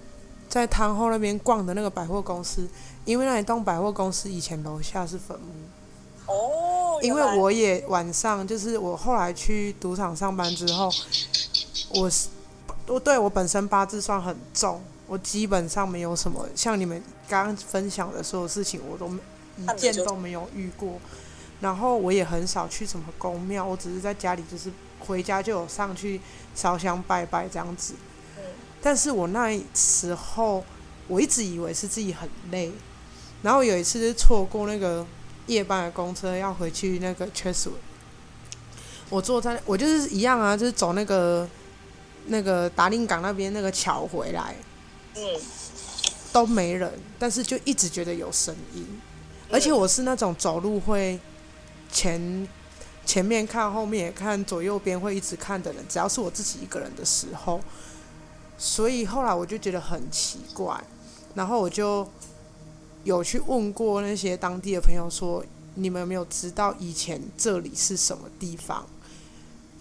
[0.48, 2.66] 在汤后那边逛的那个百货公司，
[3.04, 5.52] 因为那一栋百货公司以前楼下是坟墓。
[6.26, 10.90] 哦，因为我也晚上就是我后来去赌场上班之后，
[11.96, 12.28] 我是
[12.86, 19.08] 我对我本身八字算很重，我基本上没有什么像你们刚刚分享的所有事情，我都
[19.56, 21.00] 一件都没有遇过。
[21.60, 26.20] 然后我也很少去什么宫庙，我只是在家里就是回家就有上去
[26.54, 27.94] 烧香拜拜这样子。
[28.82, 30.62] 但是我那时候
[31.08, 32.70] 我一直以为是自己很累，
[33.42, 35.06] 然后有一次就是错过那个
[35.46, 37.82] 夜班的公车要回去那个 c h e s w o o d
[39.08, 41.48] 我坐在我就是一样啊，就是走那个
[42.26, 44.54] 那个达令港那边那个桥回来
[45.16, 45.40] 嗯，
[46.32, 48.86] 都没人，但是就一直觉得有声音，
[49.50, 51.18] 而且我是那种走路会
[51.90, 52.48] 前
[53.06, 57.60] 前面看后面也看左右边会一直看的人，只要是我自己一个人的时候，
[58.58, 60.82] 所以后来我就觉得很奇怪，
[61.34, 62.08] 然后我就
[63.04, 68.86] 有去问过那些当地的朋友说，你们有没有知道以前这里是什么地方？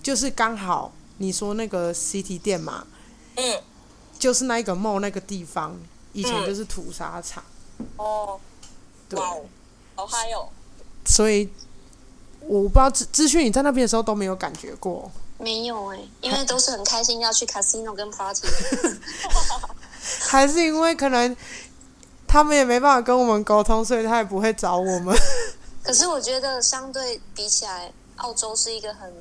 [0.03, 2.85] 就是刚好你说那个 CT 店嘛，
[3.35, 3.61] 嗯，
[4.23, 5.77] 就是那一个 mall 那个地方，
[6.13, 7.43] 以前嗯就是屠杀场，
[7.97, 8.39] 哦，
[9.09, 9.19] 对，
[9.95, 10.47] 好嗨哦，
[11.05, 11.49] 所以
[12.39, 18.47] 我不知道资资讯你在那边的时候都没有感觉过，没有哎、因为都是很开心要去 casino 跟 party。
[20.29, 21.35] 还是因为可能
[22.25, 25.13] 他们也没办法跟我们沟通，所以他也不会找我们。
[25.83, 29.13] 可是我觉得相对比起来，澳洲是一个很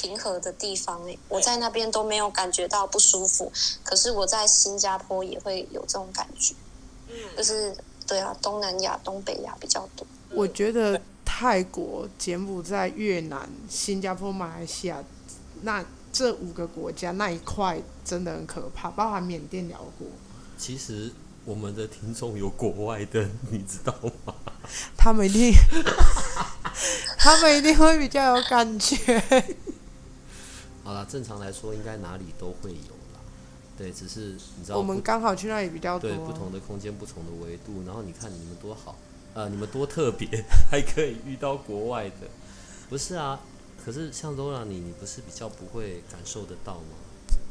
[0.00, 3.52] 平和的地方哎、我在那边都没有感觉到不舒服，
[3.84, 6.54] 可是我在新加坡也会有这种感觉，
[7.08, 10.06] 嗯就是对啊，东南亚、东北亚比较多。
[10.30, 15.04] 我觉得泰国、柬埔寨、越南、新加坡、马来西亚
[15.62, 20.06] 那这五个国家那一块真的很可怕，包含缅甸、辽国，
[20.56, 21.12] 其实
[21.44, 23.92] 我们的听众有国外的，你知道
[24.24, 24.34] 吗？
[24.96, 25.52] 他们一定，
[27.18, 28.96] 他们一定会比较有感觉。
[30.84, 33.20] 好啦，正常来说应该哪里都会有啦。
[33.76, 38.96] 对，只是你知道我们刚好去那里比较多对，不同的空间、不同的维度，然后你看你们多好，
[39.34, 40.28] 呃，你们多特别，
[40.70, 42.26] 还可以遇到国外的，
[42.88, 43.40] 不是啊？
[43.84, 46.96] 可是像 Lola 你，你不是比较不会感受得到吗？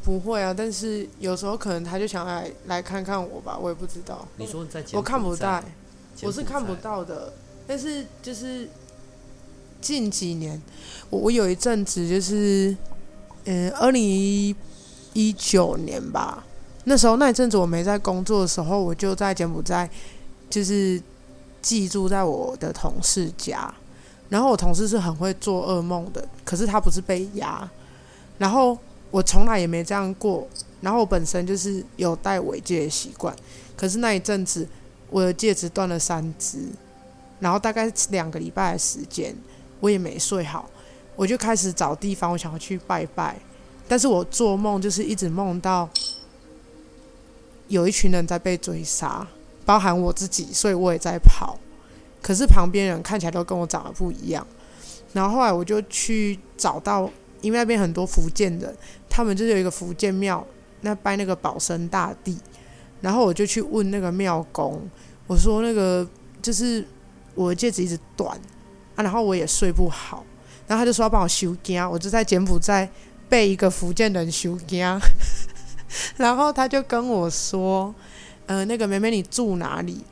[0.04, 5.64] 不会啊，但是有时候可能他就想来来看看我吧，我也不知道，你说在柬我看不到，，
[6.22, 6.76] 我是看不。
[6.76, 7.34] 到的。
[7.68, 8.68] 但是就是
[9.82, 10.62] 近几年，
[11.10, 12.76] 我我有一阵子就是，
[13.52, 14.56] 嗯，二零
[15.14, 16.46] 一九年吧，
[16.84, 19.90] 那时候那一阵子我没在工作的时候，我就在柬埔寨，
[20.52, 21.02] 就是
[21.60, 23.74] 寄住在我的同事家。
[24.30, 27.68] 然后我同事是很会做噩梦的，可是他不是被压，
[28.38, 28.78] 然后
[29.10, 30.48] 我从来也没这样过。
[30.82, 33.36] 然后我本身就是有戴尾戒的习惯，
[33.76, 34.68] 可是那一阵子
[35.10, 36.60] 我的戒指断了三只，
[37.40, 39.36] 然后大概两个礼拜的时间，
[39.80, 40.70] 我也没睡好，
[41.20, 43.38] 我就开始找地方，我想要去拜拜，
[43.90, 45.90] 但是我做梦就是一直梦到
[47.68, 49.28] 有一群人在被追杀，
[49.66, 51.60] 包含我自己，所以我也在跑，
[52.22, 54.48] 可是旁边人看起来都跟我长得不一样，
[55.12, 58.74] 然后后来我就去找到，因为那边很多福建人，
[59.10, 60.48] 他们就是有一个福建庙，
[60.80, 62.38] 那拜那个保生大帝，
[63.02, 64.82] 然后我就去问那个庙公，
[65.28, 66.08] 我说那个
[66.42, 66.88] 就是
[67.36, 68.40] 我的戒指一直短
[68.96, 70.24] 啊，然后我也睡不好，
[70.70, 72.88] 然后他就说要帮我修家，我就在柬埔寨
[73.28, 75.00] 被一个福建人修家，
[76.16, 77.92] 然后他就跟我说，
[78.46, 80.04] 呃，那个妹妹你住哪里？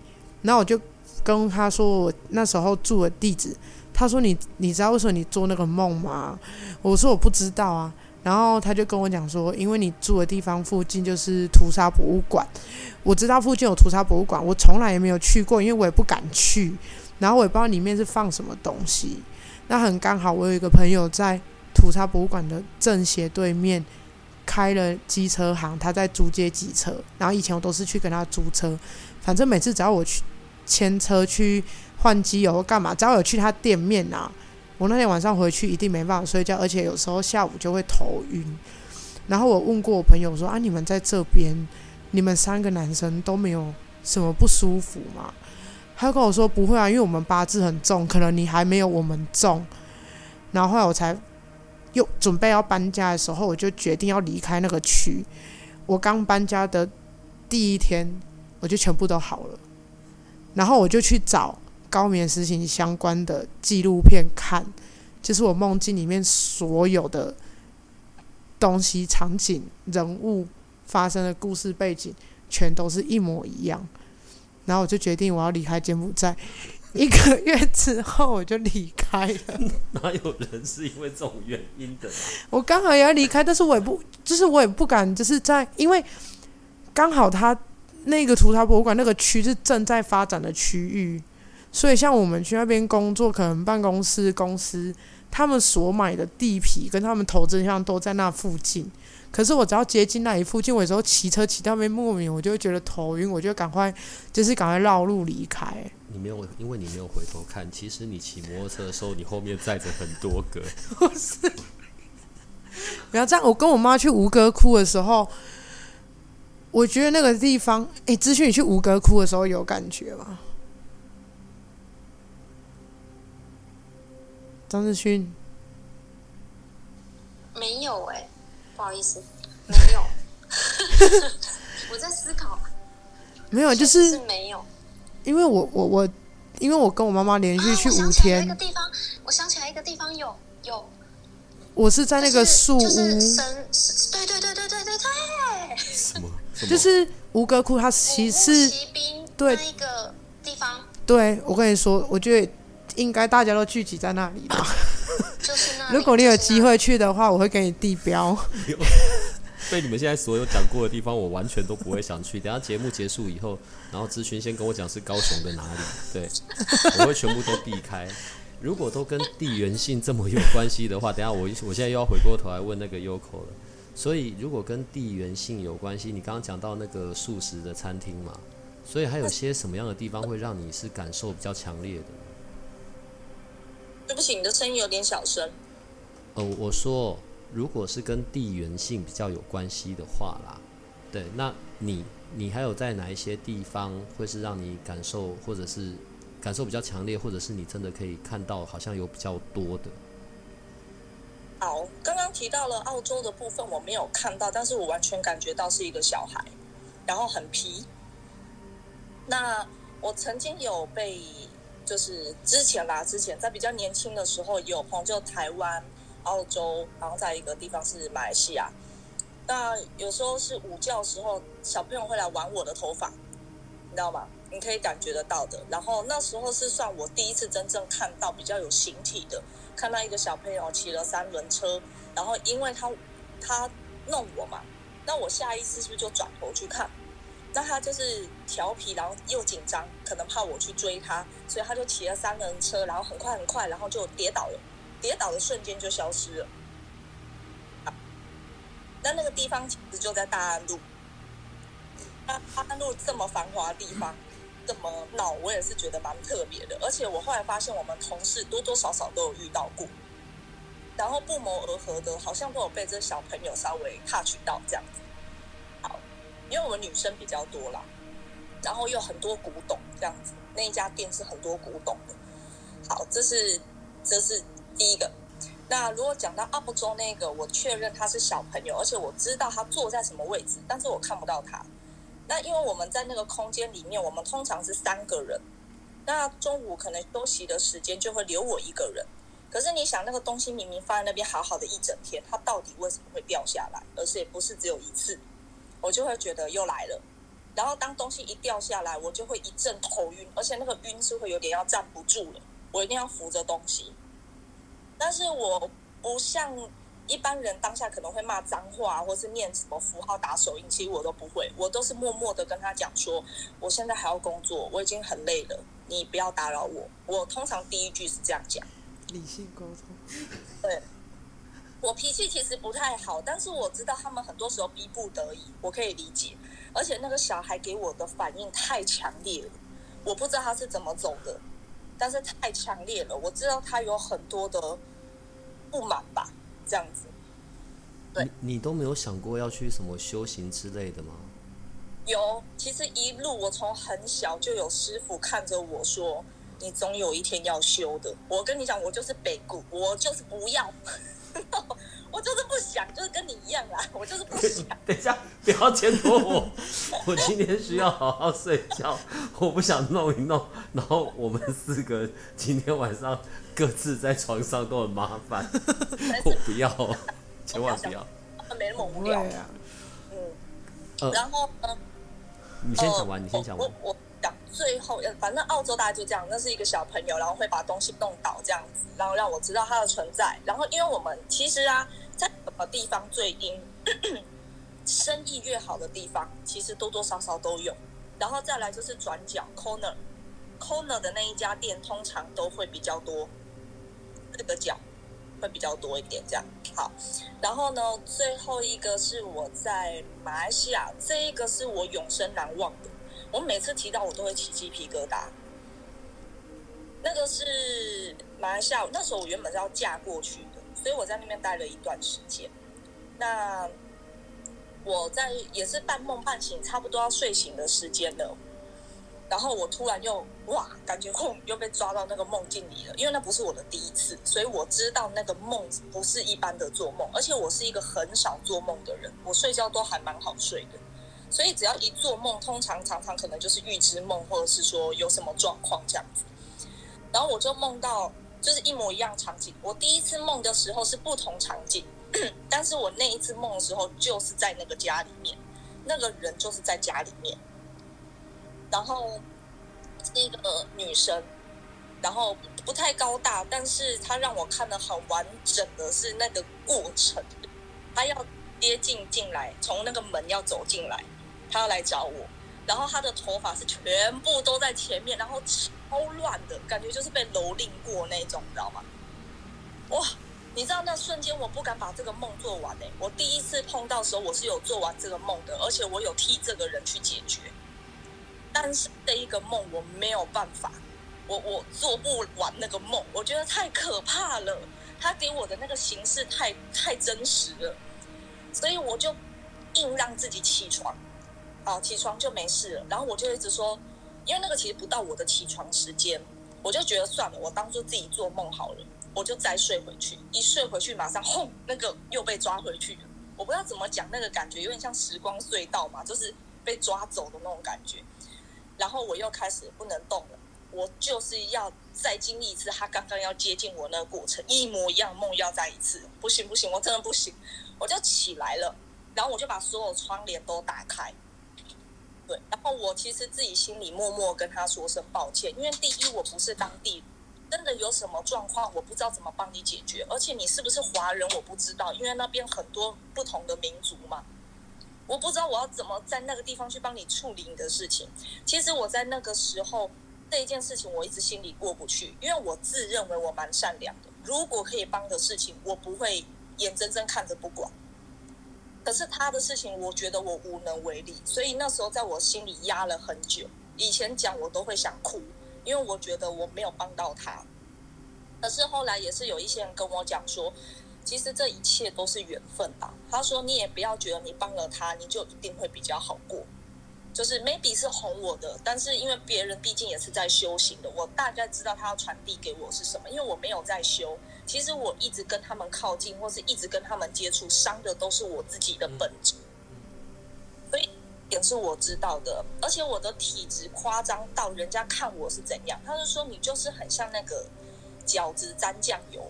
[0.41, 0.81] 然后我就
[1.23, 3.55] 跟他说我那时候住的地址，
[3.93, 6.39] 他说你你知道为什么你做那个梦吗？
[6.81, 7.93] 我说我不知道啊。
[8.23, 12.45] 然后他就跟我讲说，因为你住的地方附近就是屠杀博物馆，
[13.03, 16.75] 我知道附近有屠杀博物馆，我从来也没有去过，因为我也不敢去，
[17.19, 19.21] 然后我也不知道里面是放什么东西。
[19.67, 21.39] 那很刚好，我有一个朋友在
[21.73, 23.83] 土沙博物馆的正斜对面
[24.45, 28.77] 开了机车行，他在租借机车，然后以前我都是去跟他租车，
[29.21, 30.23] 反正每次只要我去
[30.65, 31.63] 牵车去
[31.97, 34.31] 换机油或干嘛，只要有去他店面啊，
[34.77, 38.57] 我那天晚上回去一定没办法睡觉，而且有时候下午就会头晕。
[39.27, 41.53] 然后我问过我朋友说啊，你们在这边，
[42.11, 45.33] 你们三个男生都没有什么不舒服吗？
[45.99, 49.65] 他跟我说不会啊，因为我们八字很重，可能你还没有我们重。
[50.51, 51.17] 然后后来我才
[51.93, 55.25] 又准备要搬家的时候，我就决定要离开那个区。
[55.87, 56.87] 我刚搬家的
[57.49, 58.07] 第一天，
[58.59, 59.57] 我就全部都好了。
[60.53, 61.57] 然后我就去找
[61.89, 64.63] 高棉实行相关的纪录片看，
[65.23, 67.33] 就是我梦境里面所有的
[68.59, 70.47] 东西、场景、人物
[70.85, 72.13] 发生的故事背景，
[72.49, 73.83] 全都是一模一样。
[74.67, 76.37] 然后我就决定我要离开柬埔寨。
[76.93, 79.59] 一个月之后我就离开了。
[79.91, 82.09] 哪有人是因为这种原因的？
[82.49, 86.03] 我刚好也要离开，但是我也不，就是我也不敢，就是在因为
[86.93, 87.55] 刚好他
[88.05, 91.21] 那个图塔博物馆那个区是正在发展的区域，
[91.71, 94.95] 所以像我们去那边工作，可能办公室公司
[95.29, 98.89] 他们所买的地皮跟他们投资项都在那附近。
[99.31, 103.93] 可是我只要接近那一附近，我有时候骑车骑到那边莫名，我就会觉得头晕，我就赶快
[104.33, 105.67] 就是赶快绕路离开。
[106.11, 110.63] 你没有，因为你没有回头看，其实你骑摩托车的时候，你后面载着很多个。
[110.95, 111.37] 不是，
[113.11, 113.45] 不要这样。
[113.45, 115.29] 我跟我妈去吴哥窟的时候，
[116.71, 120.39] 我觉得那个地方，哎，资讯你去吴哥窟的时候有感觉吗？
[124.69, 125.31] 张志勋，
[127.59, 128.27] 没有哎。
[128.77, 129.23] 不好意思，
[129.65, 130.01] 没有，
[131.91, 132.59] 我在思考。
[133.49, 134.63] 没有，就是没有，
[135.23, 136.09] 因为我我我，
[136.59, 138.47] 因为我跟我妈妈连续去五天。
[138.47, 138.89] 那个地方，
[139.23, 140.87] 我想起来一个地方有有。
[141.73, 142.79] 我是在那个树屋。
[142.81, 143.67] 神，
[144.11, 145.77] 对对对对对对对。
[145.77, 146.29] 什么？
[146.69, 150.13] 就是吴哥窟，它其实骑兵对那一个
[150.43, 150.81] 地方。
[151.05, 152.51] 对，我跟你说，我觉得
[152.95, 154.67] 应该大家都聚集在那里吧。
[155.91, 158.37] 如果你有机会去的话，我会给你地标。
[159.69, 162.39] 被你们现在所有讲过的地方，我完全都不会想去。
[162.39, 163.57] 等下节目结束以后，
[163.91, 165.79] 然后咨询先跟我讲是高雄的哪里，
[166.13, 166.29] 对，
[166.99, 168.07] 我会全部都避开。
[168.61, 173.53] 如果都跟地缘性这么有关系的话，等下我我现在又要回过头来问那个 Yoko 了。
[173.93, 178.31] 所以如果跟地缘性有关系，你刚刚讲到那个素食的餐厅嘛，
[178.85, 182.05] 所以还有些什么样的地方会让你是感受比较强烈的？
[184.07, 185.49] 对不起，你的声音有点小声。
[186.37, 187.17] 呃，我说，
[187.51, 190.61] 如果是跟地缘性比较有关系的话啦，
[191.11, 195.95] 对，那你你还有在哪一些地方会是让你感受，或者是
[196.39, 199.85] 感受比较强烈，或者是你真的可以看到好像有比较多的？
[201.57, 206.45] 好，刚刚提到了澳洲的部分，我没有看到，但是我完全感觉到是一个小孩，
[207.07, 207.83] 然后很皮。
[209.25, 209.67] 那
[210.01, 211.19] 我曾经有被。
[211.83, 215.81] 就是之前啦，之前在比较年轻的时候，有朋友就台湾、
[216.27, 218.69] 澳洲，然后在一个地方是马来西亚。
[219.47, 224.27] 那有时候是午觉时候，小朋友会来玩我的头发，你知道吗？
[224.51, 225.63] 你可以感觉得到的。
[225.69, 229.41] 然后那时候是算我第一次真正看到比较有形体的，
[229.75, 231.81] 看到一个小朋友骑了三轮车，
[232.13, 232.91] 然后因为他
[233.39, 233.69] 他
[234.07, 234.61] 弄我嘛，
[235.05, 236.89] 那我下意识是不是就转头去看？
[237.53, 244.59] 那他就是调皮，然后又紧张，可能怕我去追他，所以他就骑了三轮车，然后很快很快，然后就跌倒了，
[245.01, 246.47] 跌倒的瞬间就消失了。
[249.03, 250.79] 那那个地方其实就在大安路，
[252.25, 254.13] 大安路这么繁华的地方，
[254.65, 256.77] 这么闹，我也是觉得蛮特别的。
[256.81, 259.87] 而且我后来发现，我们同事多多少少都有遇到过，
[260.97, 264.99] 然后不谋而合的，好像都有被这小朋友稍微 touch 到这样子。
[265.81, 265.97] 好
[266.49, 267.81] 因为我们女生比较多啦，
[268.61, 272.15] 然后又很多古董这样子，那一家店是很多古董的。
[272.89, 273.61] 好，这是
[274.03, 274.43] 这是
[274.77, 275.11] 第一个。
[275.69, 281.65] 那如果讲到澳洲那个，我确认他是小朋友，而且我知道他坐在什么位置，但是我看不到他。
[282.27, 285.41] 那因为我们在那个空间里面，我们通常是三个人，
[286.05, 289.05] 那中午可能休息的时间就会留我一个人。
[289.49, 293.81] 可是你想，那个东西明明放在那边好好的一整天，它到底为什么会掉下来？
[293.95, 295.19] 而且也不是只有一次。
[295.79, 297.01] 我就会觉得又来了，
[297.55, 303.93] 然后当东西一掉下来，我就会一阵头晕，而且那个晕是会有点要站不住了，我一定要扶着东西。
[304.97, 305.69] 但是我
[306.01, 306.53] 不像
[307.07, 313.23] 一般人当下可能会骂脏话，或是念什么符号、打手印，其实我都不会，我都是默默的跟他讲说，
[313.59, 316.87] 我现在还要工作，我已经很累了，你不要打扰我。
[317.05, 318.65] 我通常第一句是这样讲，
[319.09, 320.27] 理性沟通，
[320.61, 320.81] 对。
[321.79, 326.35] 我脾气其实不太好，但是我知道他们很多时候逼不得已，我可以理解。
[326.73, 329.51] 而且那个小孩给我的反应太强烈了，
[330.03, 331.39] 我不知道他是怎么走的，
[331.97, 333.15] 但是太强烈了。
[333.15, 334.77] 我知道他有很多的
[335.71, 336.31] 不满吧，
[336.67, 337.07] 这样子。
[338.13, 341.13] 对，你都没有想过要去什么修行之类的吗？
[342.05, 346.23] 有，其实一路我从很小就有师傅看着我说
[346.59, 350.73] ：“你总有一天要修的。”我跟你讲，我就是北固，我就是不要。
[352.11, 353.79] 我就是不想，就是跟你一样啦。
[353.93, 354.65] 我就是不想。
[354.85, 356.49] 等一下，不要牵拖我。
[357.05, 358.97] 我今天需要好好睡觉，
[359.39, 360.45] 我不想弄一弄。
[360.73, 363.19] 然后我们四个今天晚上
[363.55, 365.49] 各自在床上都很麻烦。
[366.23, 366.69] 我不要，
[367.45, 368.05] 千万不要。
[368.57, 369.23] 没那么无聊。
[370.11, 371.11] 嗯。
[371.11, 371.77] 然后呢？
[372.63, 373.69] 你先讲完，你先讲完。
[373.81, 374.01] 我我讲
[374.51, 380.39] 最后，反正澳洲大概就这样，那是一个小朋友，然后会把东西弄倒这样子，然后让我知道它的存在。
[380.45, 383.61] 然后因为我们其实啊，在什么地方最阴，
[384.85, 387.75] 生意越好的地方，其实多多少少都有。
[388.19, 389.93] 然后再来就是转角 corner
[390.59, 393.29] corner 的那一家店，通常都会比较多，
[394.35, 394.75] 这个角
[395.39, 396.43] 会比较多一点这样。
[396.75, 396.91] 好，
[397.41, 402.89] 然后呢，最后一个是我在马来西亚，这一个是我永生难忘的。
[403.31, 405.25] 我每次提到我都会起鸡皮疙瘩。
[407.03, 412.49] 那个是马来西亚，那时候我原本是要嫁过去的，所以我在那边待了一段时间。
[413.17, 413.69] 那
[414.83, 418.35] 我在也是半梦半醒，差不多要睡醒的时间了。
[419.29, 430.79] 然后我突然又哇，感觉轰又被抓到那个梦境里了，因为那不是我的第一次，所以我知道那个梦不是一般的做梦，而且我是一个很少做梦的人，我睡觉都还蛮好睡的，
[431.29, 436.23] 所以只要一做梦，通常常常可能就是预知梦，或者是说有什么状况这样子。
[437.11, 438.11] 然后我就梦到
[438.41, 441.85] 就是一模一样场景，我第一次梦的时候是不同场景，
[442.49, 445.37] 但是我那一次梦的时候就是在那个家里面，
[445.85, 447.37] 那个人就是在家里面。
[448.69, 449.19] 然后
[450.03, 451.23] 是一个女生，
[452.01, 457.23] 然后不太高大，但是她让我看的很完整的是那个过程。
[457.95, 458.25] 她要
[458.59, 461.01] 接近进来，从那个门要走进来，
[461.51, 462.25] 他要来找我。
[462.65, 468.83] 然后他的头发是全部都在前面，然后超乱的感觉，就是被蹂躏过那种，你知道吗？
[469.89, 470.05] 哇！
[470.53, 477.41] 你知道那瞬间我不敢把这个梦做完呢、我第一次碰到的时候，我是有做完这个梦的，而且我有替这个人去解决。
[478.51, 480.71] 但是这一个梦我没有办法，
[481.27, 484.57] 我我做不完那个梦，我觉得太可怕了。
[484.99, 487.75] 他给我的那个形式太太真实了，
[488.51, 489.15] 所以我就
[489.75, 490.97] 硬让自己起床，
[491.71, 492.85] 好起床就没事了。
[492.89, 493.77] 然后我就一直说，
[494.25, 496.21] 因为那个其实不到我的起床时间，
[496.61, 500.17] 我就觉得算了，我当做自己做梦好了，我就再睡回去。
[500.31, 502.97] 一睡回去，马上轰，那个又被抓回去。
[503.35, 508.03] 我不知道怎么讲，那个感觉有点像时光隧道嘛，就是被抓走的那种感觉。
[508.77, 510.39] 然后我又开始不能动了，
[510.71, 517.33] 我就是要再经历一次他刚刚要接近我那个过程，一模一样梦要再一次，不行不行，我真的不行，
[517.79, 518.75] 我就起来了，
[519.13, 521.13] 然后我就把所有窗帘都打开，
[522.27, 527.01] 对，然后我其实自己心里默默跟他说声抱歉，因为第一我不是当地，
[527.49, 534.23] 真的有什么状况我不知道怎么帮你解决，而且你是不是华人我不知道，因为那边很多不同的民族嘛。
[535.07, 538.09] 我不知道我要怎么在那个地方去帮你处理你的事情。
[538.45, 539.89] 其实我在那个时候
[540.29, 544.09] 这一件事情，我一直心里过不去，因为我自认为我蛮善良的。
[544.25, 546.25] 如果可以帮的事情，我不会
[546.57, 547.71] 眼睁睁看着不管。
[548.87, 553.45] 可是他的事情，我觉得我无能为力，所以那时候在我心里压了很久。
[553.75, 555.21] 以前讲我都会想哭，
[555.65, 557.43] 因为我觉得我没有帮到他。
[558.41, 560.53] 可是后来也是有一些人跟我讲说。
[561.03, 562.93] 其实这一切都是缘分吧。
[563.09, 566.43] 他说：“你也不要觉得你帮了他，你就一定会比较好过。
[567.13, 573.09] 就是 maybe 是哄我的，但是因为别人毕竟也是在修行的，我大概知道他要传递给我是什么。
[573.09, 574.17] 因为我没有在修，
[574.47, 579.35] 其实我一直跟他们靠近，或是一直跟他们接触，伤的都是我自己的本质。
[580.71, 580.89] 所以
[581.29, 587.45] 也是我知道的，而且我的体质夸张到人家看我是怎样，他就说你就是很像那个
[588.05, 589.21] 饺子沾酱油。”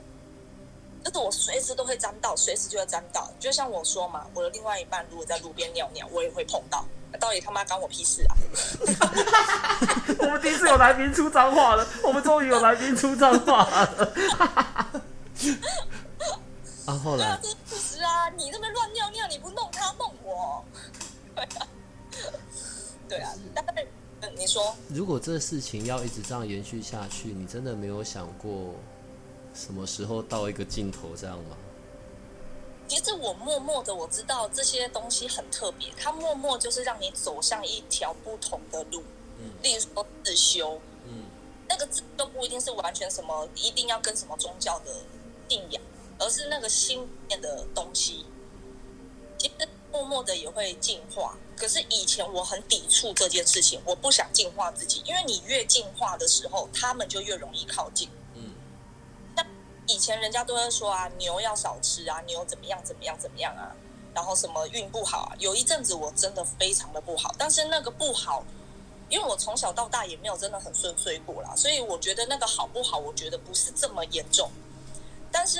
[1.03, 3.31] 就是我随时都会沾到，随时就会沾到。
[3.39, 6.85] 就像我说嘛，我的另外一半如果在路边尿尿，我也会碰到。
[7.21, 8.35] 到底他妈关我屁事啊！
[10.19, 14.13] 我们第一次有来宾出脏话了，我们终于有来宾出脏话了。
[16.85, 18.29] 啊，后来对啊，这是啊！
[18.29, 20.63] 你那边乱尿尿，你不弄他弄我，
[21.35, 21.67] 对啊，
[23.09, 23.33] 对啊。
[23.53, 23.87] 但是，
[24.21, 28.73] 嗯，你说，如果这事情要一直这样延续下去，你真的没有想过
[29.53, 31.57] 什么时候到一个尽头这样吗？
[32.87, 39.03] 其实我默默的我知道这些东西很特别，它默默就是让你走向一条不同的路。
[39.39, 41.25] 嗯例如说自修，嗯
[41.67, 44.85] 那个自都不一定是完全什么，一定要跟什么宗教的
[45.49, 45.81] 信仰，
[46.19, 48.25] 而是那个心里面的东西。
[49.37, 58.09] 其实默默的也会进化，可是以前我很抵触这件事情，我不想进化自己，因为你越进化的时候，他们就越容易靠近。
[58.35, 58.53] 嗯
[59.89, 63.71] 以前人家都会说啊，牛要少吃啊，牛怎么样怎么样怎么样啊，
[64.13, 65.31] 然后什么运不好啊。
[65.39, 68.43] 有一阵子我真的非常的不好，但是那个不好，
[69.07, 74.51] 因为我从小到大也没有真的很顺遂过啦，所以我觉得那个好不好，我觉得不是这么严重。
[75.37, 75.59] 但是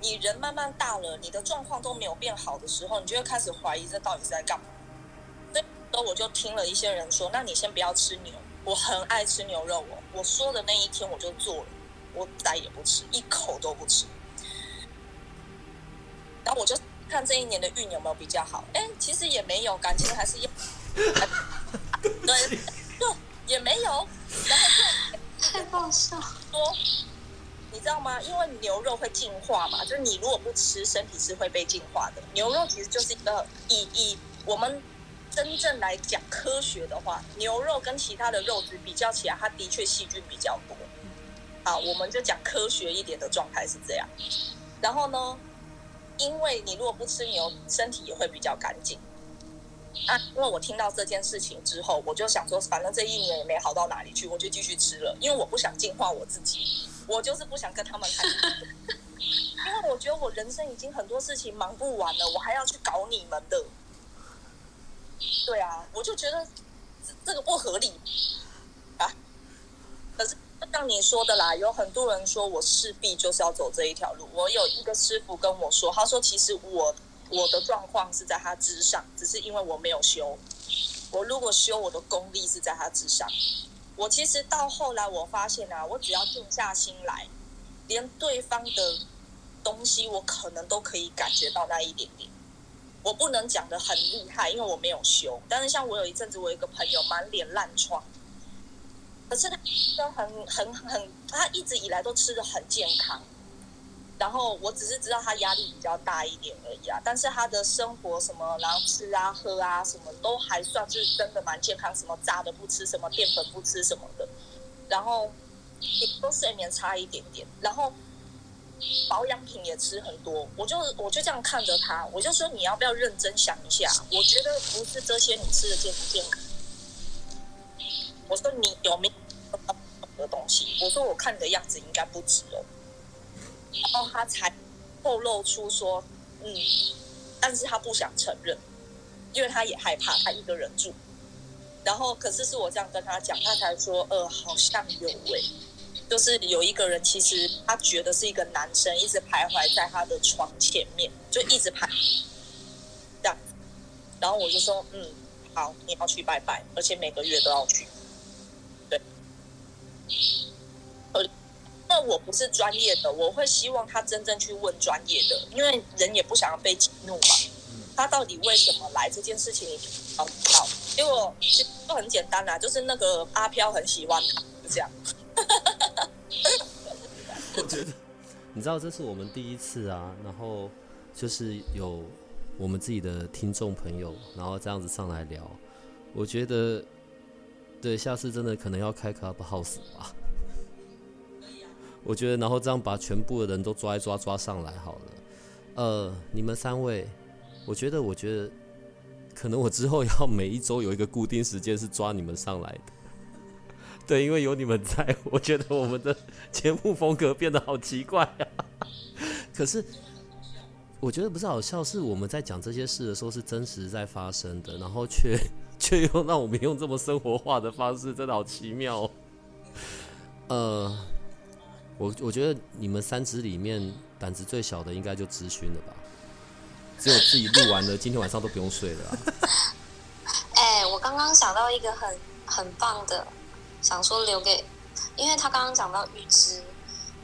[0.00, 4.66] 你人慢慢大了，你的状况都没有变好的时候，你就会开始怀疑这到底是在干嘛。
[5.52, 8.32] 所以时候我就听了一些人说，那你先不要吃牛。
[8.62, 11.66] 我很爱吃牛肉哦，我说的那一天我就做了，
[12.14, 14.06] 我再也不吃，一口都不吃。
[16.44, 20.48] 然后我就看这一年的运有没有比较好，哎，其实也没有，感情还是要
[22.00, 22.58] 对，
[23.00, 23.16] 就
[23.48, 24.08] 也没有。
[24.46, 26.16] 然后就太爆笑，
[26.52, 26.76] 说
[27.76, 28.18] 你知道吗？
[28.22, 32.22] 因为牛肉会进化嘛，就是你如果不吃，身体是会被进化的。
[32.32, 34.82] 牛肉其实就是一个以以我们。
[35.28, 40.74] 真正来讲科学的话，牛肉跟其他的肉质比较起来，它的确细菌比较多。
[41.62, 44.08] 好，我们就讲科学一点的状态是这样。
[44.80, 45.36] 然后呢，
[46.16, 48.98] 因为你如果不吃牛，身体也会比较干净。
[50.06, 55.14] 啊，因为我听到这件事情之后，我就想说，反正这一年也没好到哪里去，我就继续吃了。
[55.20, 58.26] 因为我不想净化我自己，我就是不想跟他们谈。
[59.18, 63.64] 因为我觉得我人生已经很多事情忙不完了，我还要去搞你们的。
[65.46, 66.46] 对啊，我就觉得
[67.24, 67.92] 这个不合理
[68.98, 69.10] 啊。
[70.16, 70.36] 可是
[70.72, 74.28] 像你说的啦，有很多人说我势必就是要走这一条路。
[74.32, 76.94] 我有一个师傅跟我说，他说其实我
[77.30, 80.38] 我的状况是在他之上，只是因为我没有修。
[81.10, 83.28] 我如果修，我的功力是在他之上。
[83.96, 87.26] 我其实到后来我发现啊，我只要静下心来，
[87.88, 89.00] 连对方的
[89.64, 92.28] 东西，我可能都可以感觉到那一点点。
[93.02, 95.40] 我不能讲的很厉害，因为我没有修。
[95.48, 98.02] 但是像我有一阵子，我一个朋友满脸烂疮，
[99.30, 99.56] 可是他
[99.96, 103.22] 都很很很，他一直以来都吃的很健康。
[104.18, 107.00] 然后我只是知道他压力比较大一点而已啊。
[107.04, 114.28] 但是他的生活什么，然后吃啊喝啊，什么都还算是真的蛮健康，什么炸的不吃，什么淀粉不吃什么的。
[114.88, 115.30] 然后
[115.80, 117.46] 也都睡眠差一点点。
[117.60, 117.92] 然后。
[119.08, 123.90] 保养品也吃很多，我就我就这样看着他，我就说你要不要认真想一下？
[124.12, 126.38] 我觉得不是这些你吃的健不健康。
[128.28, 129.14] 我说你有没有
[130.18, 130.76] 的东西？
[130.82, 132.62] 我说我看你的样子应该不止哦。
[133.82, 134.52] 然后他才
[135.02, 136.02] 透露出说，
[136.42, 136.54] 嗯，
[137.40, 138.56] 但是他不想承认，
[139.32, 140.92] 因为他也害怕他一个人住。
[141.84, 145.44] 然后可是是我这样跟他讲，他才说，呃，好像有味。
[146.08, 152.22] 就是有一个人，其实他觉得是一个男生，一直徘徊在他的床前面，就一直徘徊
[153.22, 153.36] 这样。
[154.20, 155.04] 然后我就说，嗯，
[155.52, 157.88] 好，你要去拜拜，而且每个月都要去。
[158.88, 159.00] 对，
[161.12, 161.24] 呃，
[161.88, 167.20] 那我不是专业的，我会希望他真正去问专业的，因为人也不想要被激怒嘛。
[167.94, 169.72] 他到底为什么来这件事情，你
[170.18, 170.66] 要知道。
[170.94, 174.90] 结果就很简单啦，就是那个阿飘很喜欢他，就这样。
[177.56, 177.86] 我觉得，
[178.52, 180.68] 你知道这是我们第一次啊，然后
[181.14, 182.02] 就是有
[182.58, 185.50] 我们自己的听众朋友，然后这样子上来聊，
[186.12, 186.84] 我觉得，
[187.80, 190.14] 对，下次真的可能要开 club house 吧。
[192.06, 195.00] 我觉得，然后这样把全部的人都抓一抓，抓上来好了。
[195.74, 197.06] 呃，你们三位，
[197.66, 198.50] 我觉得，我觉得，
[199.34, 202.92] 可能我之后要每一周有一个固定时间是抓你们上来的。
[204.06, 206.16] 对，因为有你们在，我觉得我们的
[206.52, 208.46] 节目风格变得好奇怪啊。
[209.52, 209.84] 可是，
[211.00, 215.36] 我觉得不是好笑，是我们在讲这些事的时候是真实在发生的，然后却
[215.76, 219.10] 却又让我们用这么生活化的方式，真的好奇妙。
[220.48, 220.96] 呃，
[221.98, 225.92] 我我觉得你们三只里面胆子最小的应该就咨询了吧？
[226.98, 229.18] 只有自己录完了，今天晚上都不用睡了。
[230.56, 233.26] 哎，我刚刚想到一个很很棒的。
[233.82, 234.64] 想说留给，
[235.14, 236.62] 因为他刚刚讲到预知，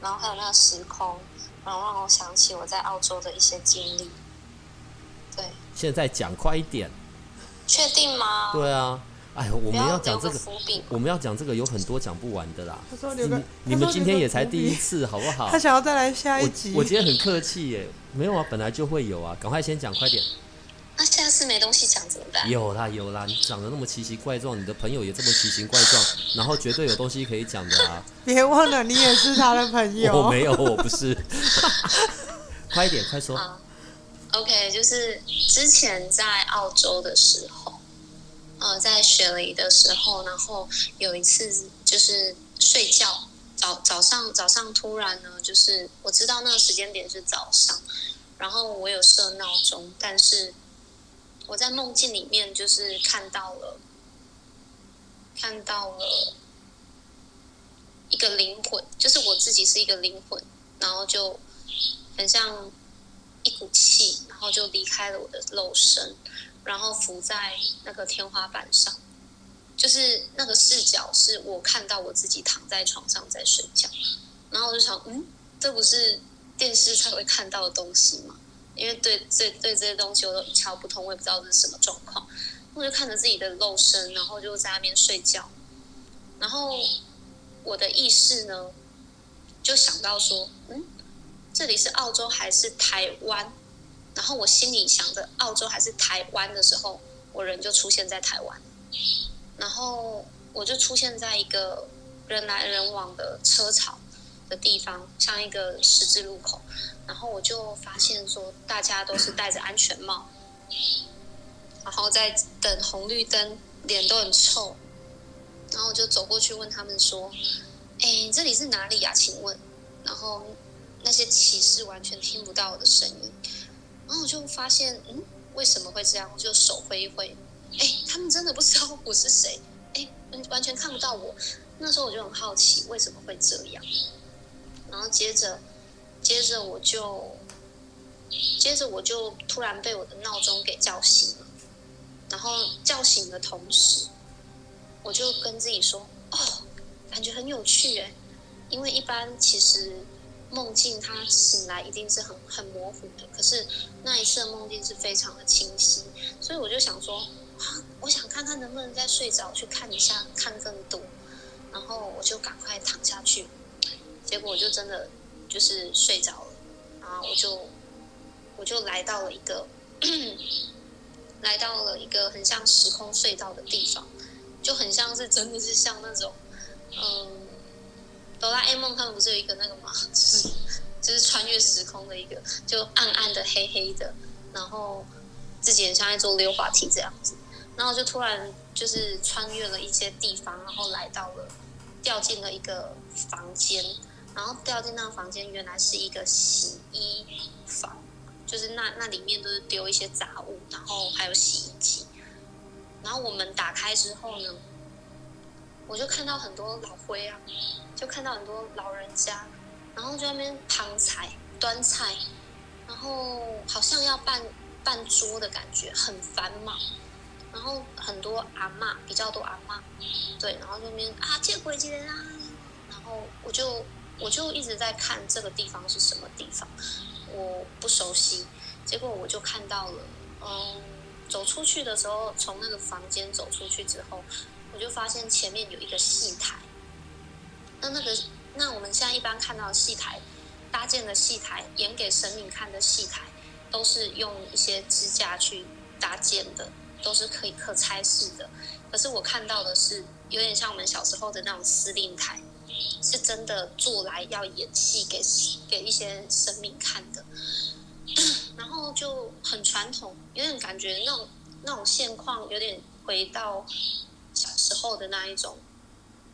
[0.01, 1.19] 然后还有那个时空，
[1.65, 4.11] 然后让我想起我在澳洲的一些经历。
[5.35, 6.91] 对，现在讲快一点。
[7.67, 8.53] 确定吗？
[8.53, 9.01] 对啊，
[9.35, 10.39] 哎，我们要讲这个，
[10.91, 12.79] 我们要讲这个有很多讲不完的啦。
[12.91, 15.49] 他说留个，你们今天也才第一次，好不好？
[15.51, 16.73] 他想要再来下一集。
[16.77, 20.23] 我今天很客气耶，没有啊，本来就会有啊，赶快先讲，快点。
[20.95, 22.51] 那下次没东西讲怎么办？
[22.51, 26.05] 有啦有啦，你长得那么奇形怪状，你的朋友也这么奇形怪状，
[26.37, 28.05] 然后绝对有东西可以讲的啊！
[28.27, 30.13] 别忘了，你也是他的朋友。
[30.15, 31.17] 我 没有，我不是。
[32.71, 33.41] 快一点，快说。
[34.33, 35.19] OK，就是
[35.49, 37.81] 之前在澳洲的时候，
[38.63, 47.81] 呃，在雪梨的时候，然后有一次就是睡觉，早早上早上突然呢，就是我知道那个时间点是早上，
[48.39, 50.55] 然后我有设闹钟，但是。
[51.49, 53.77] 我在梦境里面就是看到了，
[55.39, 56.33] 看到了
[58.09, 60.43] 一个灵魂，就是我自己是一个灵魂，
[60.79, 61.39] 然后就
[62.17, 62.71] 很像
[63.43, 66.15] 一股气，然后就离开了我的肉身，
[66.65, 68.95] 然后浮在那个天花板上，
[69.77, 73.89] 就是那个视角是我看到我自己躺在床上在睡觉，
[74.51, 75.27] 然后我就想，嗯，
[75.59, 76.21] 这不是
[76.57, 78.39] 电视才会看到的东西吗？
[78.75, 82.27] 因为对对对这些东西我都一窍不通，我也不知道这是什么状况，
[82.75, 85.51] 我就看着自己的肉身，然后就在那边睡觉，
[86.39, 86.71] 然后
[87.65, 88.71] 我的意识呢，
[89.63, 90.85] 就想到说，嗯，
[91.53, 93.53] 这里是澳洲还是台湾？
[94.15, 97.01] 然后我心里想着澳洲还是台湾的时候，
[97.33, 98.61] 我人就出现在台湾，
[99.57, 101.89] 然后我就出现在一个
[102.29, 103.99] 人来人往的车潮
[104.49, 106.61] 的地方，像一个十字路口。
[107.07, 110.29] 然后我就发现说，大家都是戴着安全帽，
[111.83, 114.77] 然后在等红绿灯，脸都很臭。
[115.73, 117.33] 然后我就走过去问他们说
[118.01, 119.13] ：“哎，这里是哪里呀？
[119.15, 119.59] 请问？”
[120.05, 120.47] 然后
[121.03, 123.33] 那些骑士完全听不到我的声音。
[124.13, 126.31] 然后我就发现，嗯，为什么会这样？
[126.35, 127.35] 我就手挥一挥，
[127.79, 129.59] 哎，他们真的不知道我是谁，
[129.95, 130.07] 哎，
[130.51, 131.35] 完全看不到我。
[131.79, 133.83] 那时候我就很好奇，为什么会这样？
[134.91, 135.59] 然后接着。
[136.21, 137.37] 接着我就，
[138.61, 141.47] 接着我就突然被我的闹钟给叫醒了，
[142.31, 142.51] 然后
[142.85, 144.07] 叫醒的同时，
[145.03, 146.39] 我就跟自己说：“哦，
[147.11, 148.15] 感觉很有趣诶。”
[148.71, 150.07] 因为一般其实
[150.53, 153.67] 梦境它醒来一定是很很模糊的，可是
[154.05, 156.05] 那一次的梦境是非常的清晰，
[156.41, 157.27] 所以我就想说：“，
[158.01, 161.01] 我想看看能不能再睡着去看一下，看更多。”
[161.73, 163.49] 然后我就赶快躺下去，
[164.25, 165.09] 结果我就真的。
[165.49, 166.53] 就是睡着了，
[167.03, 167.69] 然后我就
[168.57, 169.67] 我就来到了一个
[171.43, 174.09] 来到了一个很像时空隧道的地方，
[174.63, 176.33] 就很像是真的是像那种
[176.93, 177.42] 嗯，
[178.43, 179.93] 哆啦 A 梦他们不是有一个那个吗？
[180.13, 180.49] 就是
[181.01, 184.13] 就是穿越时空的一个，就暗暗的黑黑的，
[184.53, 185.07] 然后
[185.61, 187.37] 自己很像在做溜滑梯这样子，
[187.77, 191.47] 然后就突然就是穿越了一些地方，然后来到了
[192.03, 192.97] 掉进了一个
[193.31, 193.85] 房间。
[194.35, 197.23] 然后掉进那个房间，原来是一个洗衣
[197.67, 198.03] 房，
[198.47, 202.07] 就是那那里面都是丢一些杂物，然后还有洗衣机。
[203.03, 204.55] 然后我们打开之后呢，
[205.93, 207.39] 我就看到很多老灰啊，
[207.95, 209.45] 就看到很多老人家，
[209.95, 211.29] 然后在那边旁菜
[211.61, 212.17] 端菜，
[212.89, 214.41] 然后好像要办
[214.83, 216.79] 办桌的感觉，很繁忙。
[217.53, 219.83] 然后很多阿妈，比较多阿妈，
[220.41, 222.15] 对，然后那边啊见鬼见啊，
[222.89, 223.85] 然后我就。
[224.21, 226.69] 我就一直在看这个地方是什么地方，
[227.33, 228.47] 我不熟悉。
[228.85, 230.03] 结果我就看到了，
[230.41, 230.81] 嗯，
[231.29, 234.23] 走出去的时候，从那个房间走出去之后，
[234.83, 236.57] 就发现前面有一个戏台。
[237.81, 238.17] 那那个，
[238.57, 240.21] 那我们现在一般看到戏台，
[240.71, 243.23] 搭建的戏台，演给神明看的戏台，
[243.71, 245.65] 都是用一些支架去
[246.01, 246.71] 搭建的，
[247.03, 248.51] 都是可以可拆式的。
[248.91, 252.41] 可是我看到的是，有点像我们小时候的那种司令台。
[253.03, 255.21] 是真的做来要演戏给
[255.69, 257.23] 给一些生命看的，
[258.57, 261.29] 然后就很传统，有点感觉那种
[261.65, 263.67] 那种现况，有点回到
[264.63, 265.59] 时候的那一种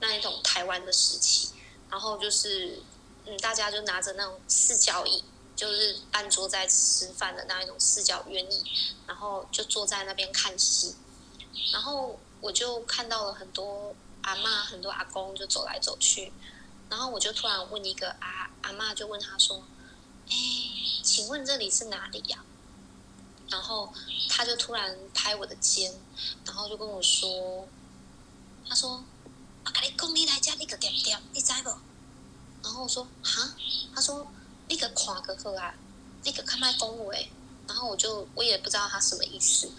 [0.00, 1.50] 那一种台湾的时期。
[1.90, 2.82] 然后就是
[3.24, 5.24] 嗯，大家就拿着那种四角椅，
[5.56, 8.62] 就是半桌在吃饭的那一种四角圆椅，
[9.06, 10.94] 然后就坐在那边看戏。
[11.72, 13.94] 然后我就看到了很多。
[14.22, 16.30] 阿妈很多阿公就走来走去，
[16.90, 19.62] 然后我就突然问一个阿阿妈，就问他说
[20.28, 20.34] ：“哎，
[21.02, 22.44] 请问这里是哪里呀？”
[23.48, 23.90] 然后
[24.28, 25.94] 他就突然拍我的肩，
[26.44, 27.66] 然后就跟我说
[28.68, 29.02] ：“他说，
[29.64, 31.70] 我跟你讲，你来家你个点点，你知不？”
[32.62, 33.54] 然后我说：“哈？”
[33.94, 34.26] 他说
[34.68, 35.74] ：“你个看个好啊，
[36.24, 37.30] 你个看卖恭维。”
[37.66, 39.70] 然后我就我也不知道他什么意思，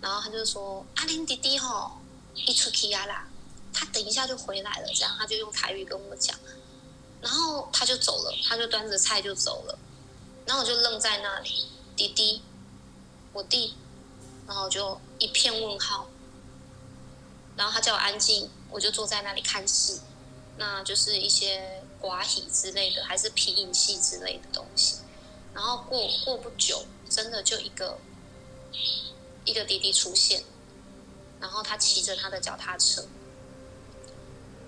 [0.00, 1.92] 然后他就说：“阿玲弟弟吼，
[2.34, 3.26] 一出去啊啦。”
[3.72, 6.36] 他等一下就回来了，这样他就用台语跟我讲，
[7.20, 9.78] 然后他就走了，他就端着菜就走了，
[10.46, 12.42] 然后我就愣在那里，弟弟，
[13.32, 13.74] 我弟，
[14.46, 16.08] 然后就一片问号，
[17.58, 20.00] 然后他叫我安静，我就坐在那里看戏，
[20.56, 24.98] 那就是一些寡喜之类的，还是皮影戏之类的东西，
[25.52, 27.98] 然后过过不久，真的就一个
[29.44, 30.44] 一个弟弟出现，
[31.40, 33.04] 然后他骑着他的脚踏车。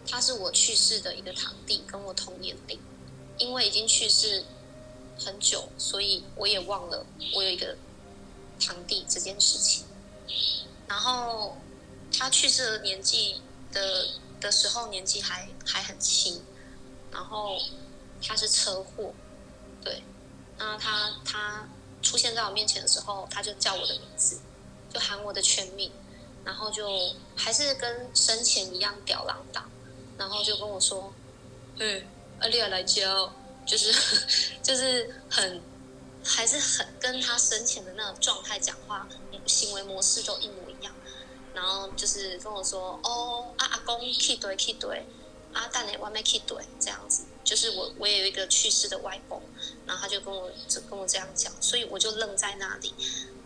[0.09, 2.80] 他是我去世的一个堂弟，跟我同年龄，
[3.38, 4.45] 因为已经去世
[5.16, 7.76] 很久，所以我也忘了我有一个
[8.59, 9.84] 堂弟这件事情。
[10.88, 11.57] 然后
[12.13, 13.41] 他去世的年纪
[13.73, 14.07] 的
[14.41, 16.43] 的时候，年纪还还很轻。
[17.13, 17.59] 然后
[18.23, 19.13] 他是车祸，
[19.83, 20.03] 对。
[20.59, 21.69] 那他他
[22.03, 24.41] 出现在我面前的时候，他就叫我的名字，
[24.93, 25.91] 就喊我的全名，
[26.45, 26.89] 然后就
[27.37, 29.69] 还是跟生前一样吊郎当，
[30.19, 31.13] 然后就跟我说
[31.79, 32.05] ：“嗯，
[32.41, 33.33] 阿丽亚来教。”
[33.67, 33.93] 就是
[34.63, 35.63] 就是很
[36.25, 39.07] 还是很跟他生前的那个状态讲话，
[39.47, 40.63] 行为模式都一模。
[41.61, 45.05] 然后就是跟我说：“哦，啊阿公去对去对，
[45.53, 49.43] 啊蛋奶外面去对这样子。”就是我我也有一个去世的外公，
[49.87, 52.95] 然后他就跟我就跟我这样讲，所以我就愣在那里。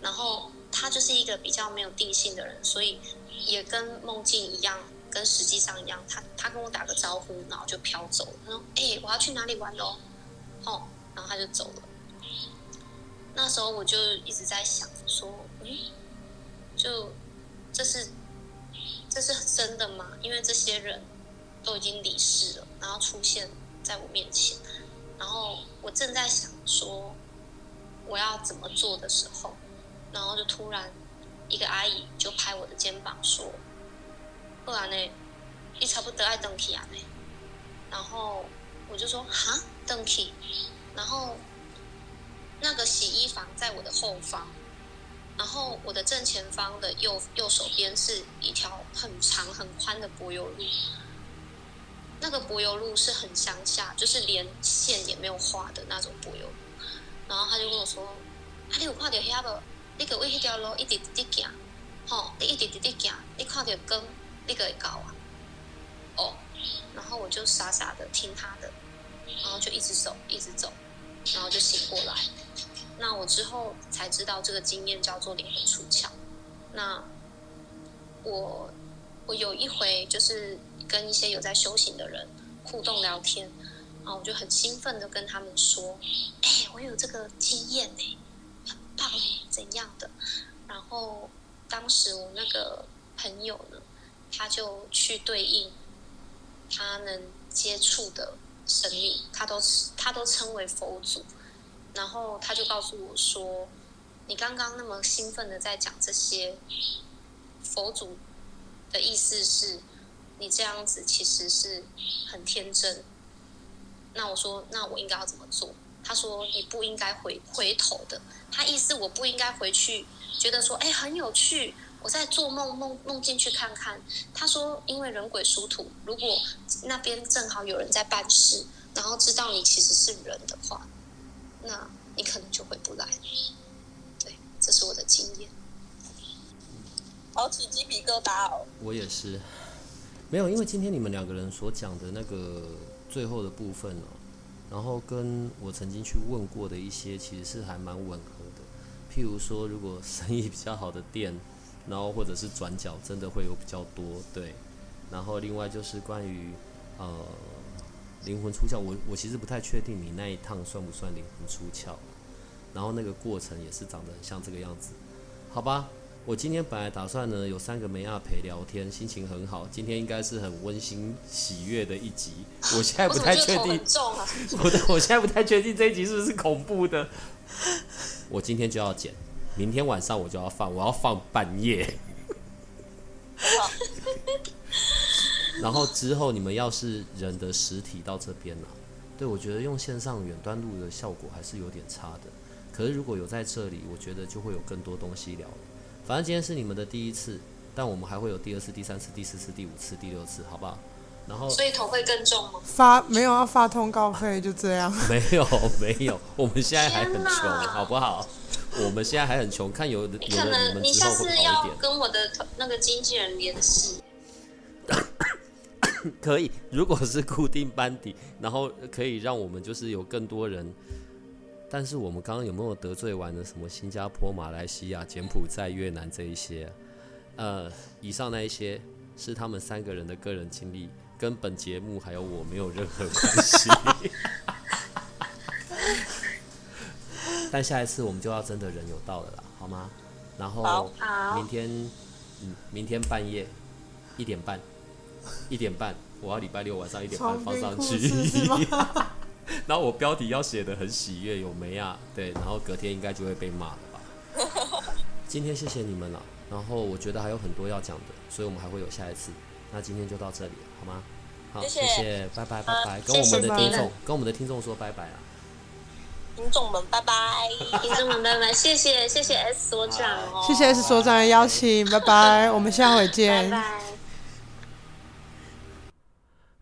[0.01, 3.01] 然后他就是一个比较没有定性的人，所以
[3.47, 4.79] 也跟梦境一样，
[5.11, 6.01] 跟实际上一样。
[6.09, 8.33] 他他跟我打个招呼，然后就飘走了。
[8.45, 9.97] 他说：“哎，我要去哪里玩喽？”
[10.65, 10.83] 哦，
[11.17, 11.83] 然后他就走了。
[13.35, 15.29] 那时候我就一直在想说
[15.65, 15.77] ：“嗯，
[16.77, 17.11] 就
[17.75, 18.09] 这是
[19.11, 20.13] 这是真的吗？
[20.23, 21.03] 因为这些人
[21.63, 23.51] 都已经离世了，然后出现
[23.83, 24.57] 在我面前，
[25.19, 27.15] 然后我正在想说
[28.07, 29.55] 我要怎么做的时候。”
[30.15, 30.93] 然后就突然，
[31.49, 33.51] 一个阿姨就拍我的肩膀说
[34.65, 35.11] ：“不然呢，
[35.81, 36.99] 你差不多爱登去啊呢。”
[37.91, 38.45] 然后
[38.89, 40.29] 我就说：“哈，登去。”
[40.95, 41.37] 然后
[42.61, 44.47] 那个洗衣房在我的后方，
[45.37, 50.65] 然后我的正前方的右右手边是一条很长很宽的柏油路。
[52.21, 56.55] 那个柏油路是很乡下，就是连线也没有画的那种柏油路。
[57.29, 58.05] 然后他就跟我说
[58.71, 59.63] ：“啊，你有看到遐个？”
[59.97, 61.49] 你个为迄条路一直直直行，
[62.09, 64.03] 吼，你一直直直行，你看到光，
[64.45, 65.15] 你个会到啊？
[66.17, 66.35] 哦，
[66.97, 68.73] 然后我就傻傻的听他的，
[69.45, 70.73] 然后就一直走，一直走，
[71.33, 72.13] 然后就醒过来。
[72.99, 76.09] 那我之后才知道这个经验叫做灵魂出窍。
[76.73, 77.03] 那
[78.23, 78.71] 我
[79.27, 82.29] 我有一回就是跟一些有在修行的人
[82.65, 83.51] 互动聊天，
[84.05, 85.99] 然后我就很兴奋的跟他们说
[86.43, 88.19] ：“哎，我有这个经验呢。”
[88.97, 89.11] 棒
[89.51, 90.09] 怎样的？
[90.69, 91.29] 然后
[91.69, 92.85] 当时我那个
[93.17, 93.79] 朋友呢，
[94.31, 95.73] 他就去对应
[96.71, 98.35] 他能接触的
[98.67, 99.61] 神灵，他都
[99.97, 101.25] 他都称为佛祖。
[101.95, 103.69] 然后他就告诉我说
[104.27, 106.57] ：“你刚刚那么兴奋的在讲这些，
[107.63, 108.17] 佛祖
[108.93, 109.81] 的意思是，
[110.39, 111.85] 你这样子其实是
[112.31, 113.05] 很天真。”
[114.15, 115.75] 那我说：“那我应该要怎么做？”
[116.05, 118.21] 他说：“你不应该回回头的。”
[118.53, 120.05] 他意思我不应该回去，
[120.39, 121.75] 觉得说：“哎，很有趣。”
[122.05, 123.99] 我在做梦，梦梦进去看看。
[124.35, 126.39] 他说：“因为人鬼殊途，如果
[126.83, 130.87] 那边正好有人在办事，然后知道你其实是人的话，
[131.65, 133.09] 那你可能就回不来。”
[134.23, 135.49] 对，这是我的经验。
[137.35, 138.65] 好起鸡皮疙瘩哦！
[138.81, 139.41] 我也是，
[140.31, 142.63] 没有，因为今天你们两个人所讲的那个
[143.11, 144.07] 最后的部分哦。
[144.71, 148.63] 然后跟我曾经去问过的一些，其实是还蛮吻合的。
[149.13, 151.39] 譬如说，如果生意比较好的店，
[151.89, 154.55] 然后或者是转角，真的会有比较多对。
[155.11, 156.53] 然后另外就是关于
[156.99, 157.25] 呃
[158.25, 161.95] 灵魂出窍，我我其实不太确定你那一趟算不算灵魂出窍。
[162.75, 164.91] 然后那个过程也是长得很像这个样子，
[165.53, 165.89] 好吧？
[166.27, 169.69] 我今天本来打算呢有三个梅亚陪聊天，心情很好。
[169.71, 172.33] 今天应该是很温馨喜悦的一集。
[172.77, 173.81] 我现在不太确定，
[174.59, 177.09] 我的我现在不太确定这一集是不是恐怖的。
[178.31, 179.13] 我今天就要剪，
[179.55, 181.99] 明天晚上我就要放，我要放半夜。
[185.65, 188.69] 然后之后你们要是人的实体到这边了，
[189.17, 192.31] 对我觉得用线上远端录的效果还是有点差的。
[192.71, 195.55] 可是如果有在这里，我觉得就会有更多东西聊了。
[196.05, 197.41] 反正今天是你们的第一次，
[197.75, 200.79] 但我们还会有第二次、第三次、第四次、第五次、第六次，好不好？
[201.27, 202.61] 然后，所以头会更重吗？
[202.63, 204.93] 发没有要发通告费，就这样。
[205.09, 205.49] 没有
[205.81, 208.29] 没有，我们现在还很穷，好不好？
[208.85, 211.79] 我们现在还很穷，看有的有的你们之后会好一点。
[211.79, 214.03] 跟我的那个经纪人联系。
[216.21, 220.73] 可以，如果是固定班底，然后可以让我们就是有更多人。
[221.71, 226.73] 但是我们刚刚有没有得罪完的什么新加坡、马来西亚、柬埔寨、越南这一些？
[227.37, 228.81] 呃，以上那一些
[229.17, 230.89] 是他们三个人的个人经历，
[231.19, 233.69] 跟本节目还有我没有任何关系。
[237.51, 239.91] 但下一次我们就要真的人有到了啦，好吗？
[240.39, 240.93] 然后
[241.37, 241.69] 明天，
[242.43, 243.47] 嗯，明天半夜
[244.17, 244.61] 一点半，
[245.49, 247.99] 一点半，我要礼拜六晚上一点半放上去。
[249.67, 251.99] 然后我标题要写的很喜悦，有没啊？
[252.15, 254.01] 对，然后隔天应该就会被骂了吧？
[255.29, 259.31] 今天谢谢你们了，然后我觉得还有很多要讲的，所以我们还会有下一次。
[259.73, 261.03] 那今天就到这里，好吗？
[261.53, 265.19] 好，谢谢，拜拜拜拜，跟我们的听众跟我们的听众说拜拜啊。
[266.37, 267.13] 听众们，拜拜。
[267.81, 268.53] 听众们，拜拜！
[268.53, 273.51] 谢谢谢谢 S 所长哦，谢谢 S 所长的邀请，拜拜，我们下回见拜见。
[273.51, 273.94] 拜。